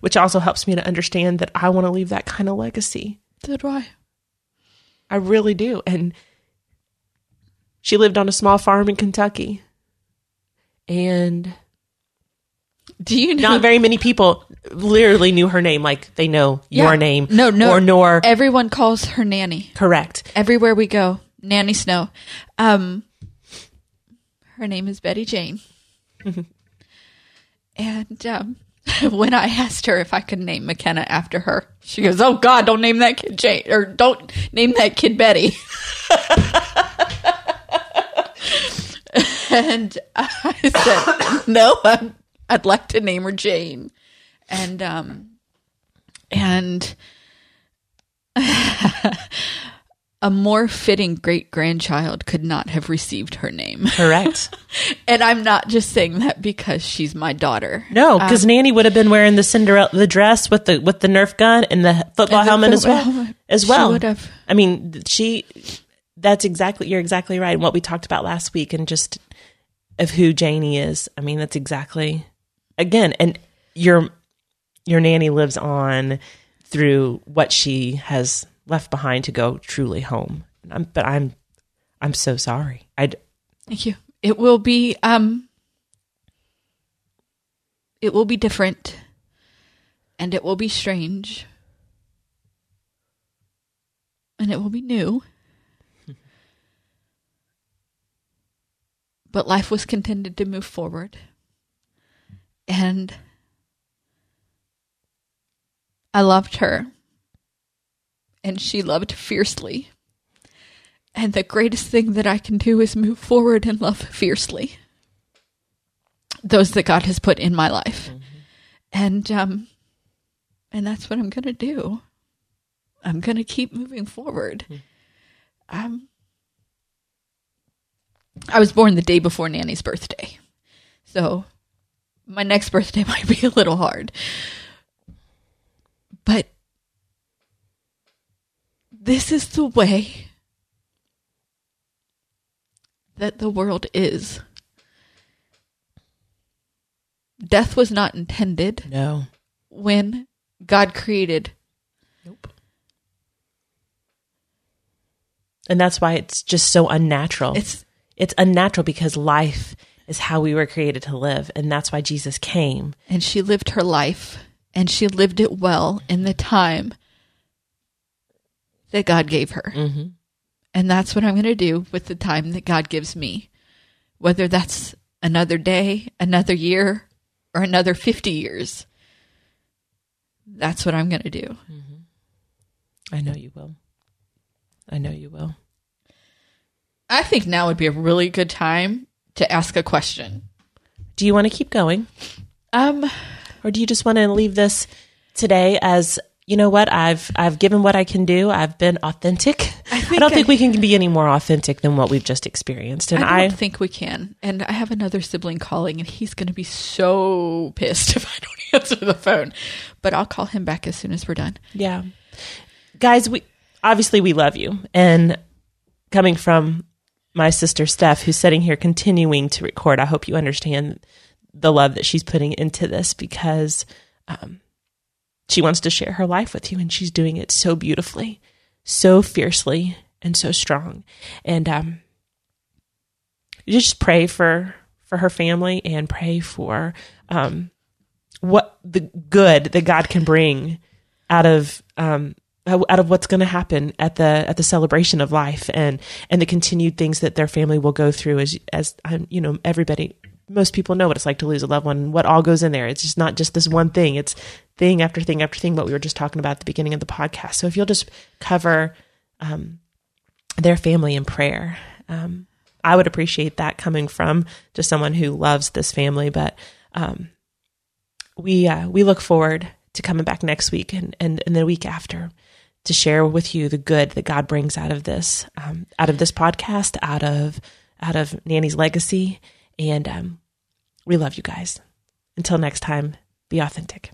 which 0.00 0.16
also 0.16 0.38
helps 0.38 0.66
me 0.66 0.74
to 0.74 0.86
understand 0.86 1.38
that 1.40 1.50
I 1.54 1.70
want 1.70 1.86
to 1.86 1.90
leave 1.90 2.10
that 2.10 2.26
kind 2.26 2.48
of 2.48 2.56
legacy. 2.56 3.18
So 3.44 3.56
do 3.56 3.68
I. 3.68 3.88
I 5.10 5.16
really 5.16 5.54
do. 5.54 5.82
And 5.86 6.14
she 7.80 7.96
lived 7.96 8.18
on 8.18 8.28
a 8.28 8.32
small 8.32 8.58
farm 8.58 8.88
in 8.88 8.96
Kentucky. 8.96 9.62
And 10.88 11.54
Do 13.02 13.18
you 13.20 13.34
know? 13.34 13.42
not 13.50 13.62
very 13.62 13.78
many 13.78 13.98
people 13.98 14.44
literally 14.70 15.32
knew 15.32 15.48
her 15.48 15.60
name. 15.62 15.82
Like 15.82 16.14
they 16.14 16.28
know 16.28 16.60
Yeah. 16.70 16.84
your 16.84 16.96
name. 16.96 17.26
No, 17.30 17.50
no. 17.50 17.70
Or 17.70 17.80
nor. 17.80 18.20
Everyone 18.24 18.70
calls 18.70 19.04
her 19.04 19.24
Nanny. 19.24 19.70
Correct. 19.74 20.32
Everywhere 20.34 20.74
we 20.74 20.86
go, 20.86 21.20
Nanny 21.42 21.74
Snow. 21.74 22.08
Um, 22.58 23.02
her 24.56 24.66
name 24.66 24.88
is 24.88 25.00
Betty 25.00 25.24
Jane. 25.26 25.60
and 27.76 28.26
um, 28.26 28.56
when 29.10 29.34
I 29.34 29.44
asked 29.46 29.86
her 29.86 29.98
if 29.98 30.12
I 30.14 30.20
could 30.20 30.38
name 30.40 30.66
McKenna 30.66 31.02
after 31.06 31.40
her, 31.40 31.68
she 31.82 32.02
goes, 32.02 32.20
"Oh 32.20 32.38
God, 32.38 32.66
don't 32.66 32.80
name 32.80 32.98
that 32.98 33.18
kid 33.18 33.38
Jane, 33.38 33.62
or 33.68 33.84
don't 33.84 34.32
name 34.52 34.72
that 34.78 34.96
kid 34.96 35.16
Betty." 35.18 35.52
and 39.50 39.98
I 40.14 40.54
said, 40.62 41.46
"No, 41.46 41.78
i 41.84 42.10
I'd 42.50 42.66
like 42.66 42.88
to 42.88 43.00
name 43.00 43.22
her 43.24 43.32
Jane." 43.32 43.90
And 44.48 44.80
um, 44.82 45.30
and 46.30 46.94
a 50.22 50.30
more 50.30 50.66
fitting 50.68 51.14
great 51.16 51.50
grandchild 51.50 52.26
could 52.26 52.44
not 52.44 52.70
have 52.70 52.88
received 52.88 53.36
her 53.36 53.50
name. 53.50 53.86
Correct. 53.94 54.54
And 55.08 55.22
I'm 55.22 55.42
not 55.44 55.68
just 55.68 55.90
saying 55.92 56.18
that 56.18 56.42
because 56.42 56.82
she's 56.84 57.14
my 57.14 57.32
daughter. 57.32 57.86
No, 57.90 58.18
because 58.18 58.44
Nanny 58.44 58.72
would 58.72 58.84
have 58.84 58.92
been 58.92 59.08
wearing 59.08 59.36
the 59.36 59.42
Cinderella 59.44 59.88
the 59.92 60.06
dress 60.06 60.50
with 60.50 60.64
the 60.66 60.78
with 60.80 61.00
the 61.00 61.08
Nerf 61.08 61.36
gun 61.38 61.64
and 61.64 61.82
the 61.84 61.94
football 62.16 62.40
And 62.40 62.46
the 62.46 62.50
helmet 62.50 62.72
as 62.72 62.84
well. 62.84 63.28
As 63.48 63.62
She 63.62 63.68
well. 63.70 63.92
would 63.92 64.02
have. 64.02 64.28
I 64.48 64.54
mean, 64.54 65.00
she. 65.06 65.44
That's 66.18 66.44
exactly. 66.44 66.88
You're 66.88 67.00
exactly 67.00 67.38
right. 67.38 67.52
And 67.52 67.62
what 67.62 67.72
we 67.72 67.80
talked 67.80 68.04
about 68.04 68.24
last 68.24 68.52
week, 68.52 68.72
and 68.74 68.86
just 68.86 69.18
of 69.98 70.10
who 70.10 70.32
Janie 70.34 70.78
is. 70.78 71.08
I 71.16 71.20
mean, 71.22 71.38
that's 71.38 71.56
exactly. 71.56 72.26
Again, 72.78 73.14
and 73.14 73.38
your 73.74 74.10
your 74.84 75.00
nanny 75.00 75.30
lives 75.30 75.56
on 75.56 76.18
through 76.64 77.20
what 77.24 77.52
she 77.52 77.92
has 77.96 78.46
left 78.66 78.90
behind 78.90 79.24
to 79.24 79.32
go 79.32 79.58
truly 79.58 80.00
home. 80.00 80.44
I'm, 80.70 80.84
but 80.84 81.06
I'm, 81.06 81.34
I'm 82.00 82.14
so 82.14 82.36
sorry. 82.36 82.88
I. 82.98 83.10
Thank 83.66 83.86
you. 83.86 83.94
It 84.22 84.38
will 84.38 84.58
be 84.58 84.96
um 85.02 85.48
it 88.00 88.12
will 88.12 88.24
be 88.24 88.36
different 88.36 88.96
and 90.18 90.34
it 90.34 90.42
will 90.44 90.56
be 90.56 90.68
strange. 90.68 91.46
And 94.38 94.52
it 94.52 94.60
will 94.60 94.70
be 94.70 94.82
new. 94.82 95.22
but 99.32 99.48
life 99.48 99.70
was 99.70 99.86
contended 99.86 100.36
to 100.36 100.44
move 100.44 100.64
forward. 100.64 101.18
And 102.68 103.14
I 106.12 106.22
loved 106.22 106.56
her. 106.56 106.86
And 108.42 108.60
she 108.60 108.82
loved 108.82 109.12
fiercely. 109.12 109.90
And 111.14 111.32
the 111.32 111.42
greatest 111.42 111.88
thing 111.88 112.12
that 112.12 112.26
I 112.26 112.38
can 112.38 112.58
do 112.58 112.80
is 112.80 112.94
move 112.94 113.18
forward 113.18 113.66
and 113.66 113.80
love 113.80 113.98
fiercely 113.98 114.78
those 116.46 116.72
that 116.72 116.84
God 116.84 117.02
has 117.02 117.18
put 117.18 117.38
in 117.38 117.54
my 117.54 117.68
life. 117.68 118.10
And 118.92 119.30
um 119.32 119.66
and 120.72 120.86
that's 120.86 121.08
what 121.08 121.18
I'm 121.18 121.30
going 121.30 121.44
to 121.44 121.52
do. 121.52 122.02
I'm 123.04 123.20
going 123.20 123.36
to 123.36 123.44
keep 123.44 123.72
moving 123.72 124.06
forward. 124.06 124.64
Um 125.68 126.08
I 128.48 128.60
was 128.60 128.72
born 128.72 128.94
the 128.94 129.02
day 129.02 129.18
before 129.18 129.48
Nanny's 129.48 129.82
birthday. 129.82 130.38
So 131.04 131.44
my 132.26 132.42
next 132.42 132.70
birthday 132.70 133.04
might 133.08 133.28
be 133.28 133.46
a 133.46 133.50
little 133.50 133.76
hard. 133.76 134.12
But 136.24 136.48
this 138.90 139.30
is 139.30 139.48
the 139.50 139.64
way 139.66 140.26
that 143.16 143.38
the 143.38 143.48
world 143.48 143.86
is. 143.94 144.40
Death 147.42 147.76
was 147.76 147.90
not 147.90 148.14
intended 148.14 148.84
No. 148.90 149.24
when 149.68 150.26
God 150.64 150.94
created. 150.94 151.52
Nope. 152.24 152.48
And 155.68 155.80
that's 155.80 156.00
why 156.00 156.14
it's 156.14 156.42
just 156.42 156.70
so 156.70 156.88
unnatural. 156.88 157.56
It's 157.56 157.84
it's 158.16 158.34
unnatural 158.38 158.84
because 158.84 159.16
life 159.16 159.76
is 160.06 160.18
how 160.18 160.40
we 160.40 160.54
were 160.54 160.66
created 160.66 161.02
to 161.04 161.16
live, 161.16 161.50
and 161.56 161.70
that's 161.70 161.92
why 161.92 162.00
Jesus 162.00 162.38
came. 162.38 162.94
and 163.08 163.22
she 163.22 163.42
lived 163.42 163.70
her 163.70 163.82
life 163.82 164.38
and 164.74 164.90
she 164.90 165.08
lived 165.08 165.40
it 165.40 165.58
well 165.58 166.02
in 166.08 166.22
the 166.22 166.34
time 166.34 166.92
that 168.90 169.06
God 169.06 169.26
gave 169.26 169.52
her. 169.52 169.72
Mm-hmm. 169.74 170.08
And 170.74 170.90
that's 170.90 171.14
what 171.14 171.24
I'm 171.24 171.34
going 171.34 171.44
to 171.44 171.54
do 171.54 171.86
with 171.90 172.06
the 172.06 172.14
time 172.14 172.52
that 172.52 172.66
God 172.66 172.90
gives 172.90 173.16
me. 173.16 173.48
Whether 174.18 174.48
that's 174.48 174.94
another 175.22 175.56
day, 175.56 176.08
another 176.20 176.54
year, 176.54 177.04
or 177.54 177.62
another 177.62 177.94
50 177.94 178.30
years. 178.30 178.86
That's 180.46 180.84
what 180.84 180.94
I'm 180.94 181.08
going 181.08 181.22
to 181.22 181.30
do. 181.30 181.56
I 183.12 183.22
know 183.22 183.32
you 183.32 183.50
will. 183.54 183.74
I 184.90 184.98
know 184.98 185.10
you 185.10 185.30
will. 185.30 185.56
I 187.08 187.22
think 187.22 187.46
now 187.46 187.68
would 187.68 187.76
be 187.76 187.86
a 187.86 187.92
really 187.92 188.28
good 188.28 188.50
time 188.50 189.05
to 189.36 189.50
ask 189.50 189.76
a 189.76 189.82
question. 189.82 190.42
Do 191.16 191.24
you 191.26 191.32
want 191.32 191.46
to 191.46 191.56
keep 191.56 191.70
going, 191.70 192.06
Um, 192.72 193.10
or 193.64 193.70
do 193.70 193.80
you 193.80 193.86
just 193.86 194.04
want 194.04 194.18
to 194.18 194.28
leave 194.28 194.54
this 194.54 194.86
today 195.34 195.78
as 195.80 196.18
you 196.46 196.56
know 196.56 196.70
what 196.70 196.92
I've 196.92 197.30
I've 197.34 197.58
given 197.58 197.82
what 197.82 197.96
I 197.96 198.04
can 198.04 198.24
do. 198.24 198.50
I've 198.50 198.78
been 198.78 198.98
authentic. 199.02 199.72
I, 199.90 200.00
think 200.00 200.20
don't 200.20 200.32
think 200.32 200.46
we 200.46 200.56
can 200.56 200.80
be 200.80 200.94
any 200.94 201.08
more 201.08 201.28
authentic 201.28 201.80
than 201.80 201.96
what 201.96 202.08
we've 202.08 202.22
just 202.22 202.46
experienced. 202.46 203.10
And 203.10 203.24
I 203.24 203.38
I, 203.38 203.48
don't 203.48 203.56
think 203.56 203.80
we 203.80 203.88
can. 203.88 204.36
And 204.42 204.62
I 204.62 204.72
have 204.72 204.92
another 204.92 205.20
sibling 205.20 205.58
calling, 205.58 205.98
and 205.98 206.08
he's 206.08 206.34
going 206.34 206.46
to 206.46 206.52
be 206.52 206.62
so 206.62 207.72
pissed 207.74 208.16
if 208.16 208.26
I 208.26 208.38
don't 208.40 208.82
answer 208.82 209.04
the 209.04 209.14
phone. 209.14 209.52
But 210.02 210.14
I'll 210.14 210.26
call 210.26 210.46
him 210.46 210.64
back 210.64 210.86
as 210.86 210.96
soon 210.96 211.12
as 211.12 211.26
we're 211.26 211.34
done. 211.34 211.56
Yeah. 211.72 212.04
Guys, 212.98 213.28
we 213.28 213.42
obviously 213.82 214.20
we 214.20 214.32
love 214.32 214.56
you. 214.56 214.78
And 214.94 215.38
coming 216.12 216.36
from 216.36 216.84
my 217.36 217.50
sister 217.50 217.84
Steph, 217.84 218.22
who's 218.22 218.36
sitting 218.36 218.62
here 218.62 218.76
continuing 218.76 219.50
to 219.50 219.64
record, 219.64 220.00
I 220.00 220.06
hope 220.06 220.26
you 220.26 220.36
understand 220.36 221.04
the 221.52 221.70
love 221.70 221.94
that 221.94 222.06
she's 222.06 222.24
putting 222.24 222.52
into 222.54 222.88
this 222.88 223.12
because 223.12 223.84
um, 224.26 224.62
she 225.50 225.60
wants 225.60 225.80
to 225.80 225.90
share 225.90 226.12
her 226.12 226.26
life 226.26 226.54
with 226.54 226.72
you 226.72 226.78
and 226.78 226.90
she's 226.90 227.10
doing 227.10 227.36
it 227.36 227.50
so 227.50 227.76
beautifully, 227.76 228.40
so 228.84 229.20
fiercely, 229.20 229.98
and 230.22 230.34
so 230.34 230.50
strong. 230.50 231.04
And 231.44 231.68
um, 231.68 232.00
just 233.68 234.00
pray 234.00 234.26
for 234.26 234.74
for 235.04 235.18
her 235.18 235.30
family 235.30 235.84
and 235.84 236.08
pray 236.08 236.40
for 236.40 236.94
um, 237.28 237.70
what 238.40 238.78
the 238.82 239.00
good 239.00 239.64
that 239.64 239.84
God 239.84 240.08
can 240.08 240.24
bring 240.24 240.78
out 241.28 241.44
of 241.44 241.82
um, 241.98 242.34
out 242.66 242.98
of 242.98 243.08
what's 243.08 243.26
going 243.26 243.40
to 243.40 243.46
happen 243.46 243.92
at 243.98 244.16
the 244.16 244.24
at 244.24 244.56
the 244.56 244.62
celebration 244.62 245.20
of 245.20 245.32
life 245.32 245.70
and 245.72 246.00
and 246.30 246.42
the 246.42 246.46
continued 246.46 246.96
things 246.96 247.20
that 247.20 247.34
their 247.34 247.48
family 247.48 247.78
will 247.78 247.92
go 247.92 248.10
through 248.10 248.38
as 248.40 248.58
as 248.72 248.94
um, 249.04 249.26
you 249.30 249.40
know 249.40 249.56
everybody 249.64 250.16
most 250.48 250.72
people 250.72 250.94
know 250.94 251.08
what 251.08 251.16
it's 251.16 251.26
like 251.26 251.38
to 251.38 251.46
lose 251.46 251.62
a 251.62 251.66
loved 251.66 251.86
one 251.86 252.12
what 252.12 252.26
all 252.26 252.42
goes 252.42 252.62
in 252.62 252.72
there. 252.72 252.86
It's 252.86 253.02
just 253.02 253.18
not 253.18 253.36
just 253.36 253.54
this 253.54 253.68
one 253.68 253.90
thing. 253.90 254.14
It's 254.14 254.34
thing 254.76 255.02
after 255.02 255.20
thing 255.20 255.42
after 255.42 255.58
thing 255.58 255.74
what 255.76 255.86
we 255.86 255.92
were 255.92 255.98
just 255.98 256.16
talking 256.16 256.38
about 256.40 256.52
at 256.52 256.58
the 256.60 256.64
beginning 256.64 256.94
of 256.94 257.00
the 257.00 257.06
podcast. 257.06 257.54
So 257.54 257.66
if 257.66 257.76
you'll 257.76 257.86
just 257.86 258.10
cover 258.40 258.94
um, 259.40 259.80
their 260.56 260.76
family 260.76 261.14
in 261.14 261.24
prayer 261.24 261.78
um, 262.08 262.46
I 262.82 262.96
would 262.96 263.06
appreciate 263.06 263.56
that 263.56 263.78
coming 263.78 264.08
from 264.08 264.44
just 264.74 264.88
someone 264.88 265.14
who 265.14 265.32
loves 265.32 265.70
this 265.70 265.92
family 265.92 266.30
but 266.30 266.56
um, 266.94 267.30
we 268.36 268.66
uh, 268.68 268.88
we 268.88 269.04
look 269.04 269.20
forward 269.20 269.68
to 269.94 270.02
coming 270.02 270.24
back 270.24 270.42
next 270.42 270.72
week 270.72 270.92
and, 270.92 271.16
and, 271.20 271.42
and 271.46 271.56
the 271.56 271.66
week 271.66 271.86
after 271.86 272.30
to 272.86 272.92
share 272.92 273.24
with 273.26 273.54
you 273.54 273.68
the 273.68 273.78
good 273.78 274.10
that 274.12 274.24
God 274.24 274.46
brings 274.46 274.76
out 274.76 274.92
of 274.92 275.04
this, 275.04 275.46
um, 275.56 275.86
out 275.98 276.10
of 276.10 276.18
this 276.18 276.32
podcast, 276.32 276.96
out 277.02 277.22
of 277.22 277.60
out 278.00 278.16
of 278.16 278.38
Nanny's 278.44 278.76
legacy, 278.76 279.40
and 279.78 280.06
um, 280.08 280.38
we 281.06 281.16
love 281.16 281.36
you 281.36 281.42
guys. 281.42 281.80
Until 282.36 282.58
next 282.58 282.80
time, 282.80 283.16
be 283.48 283.60
authentic. 283.60 284.10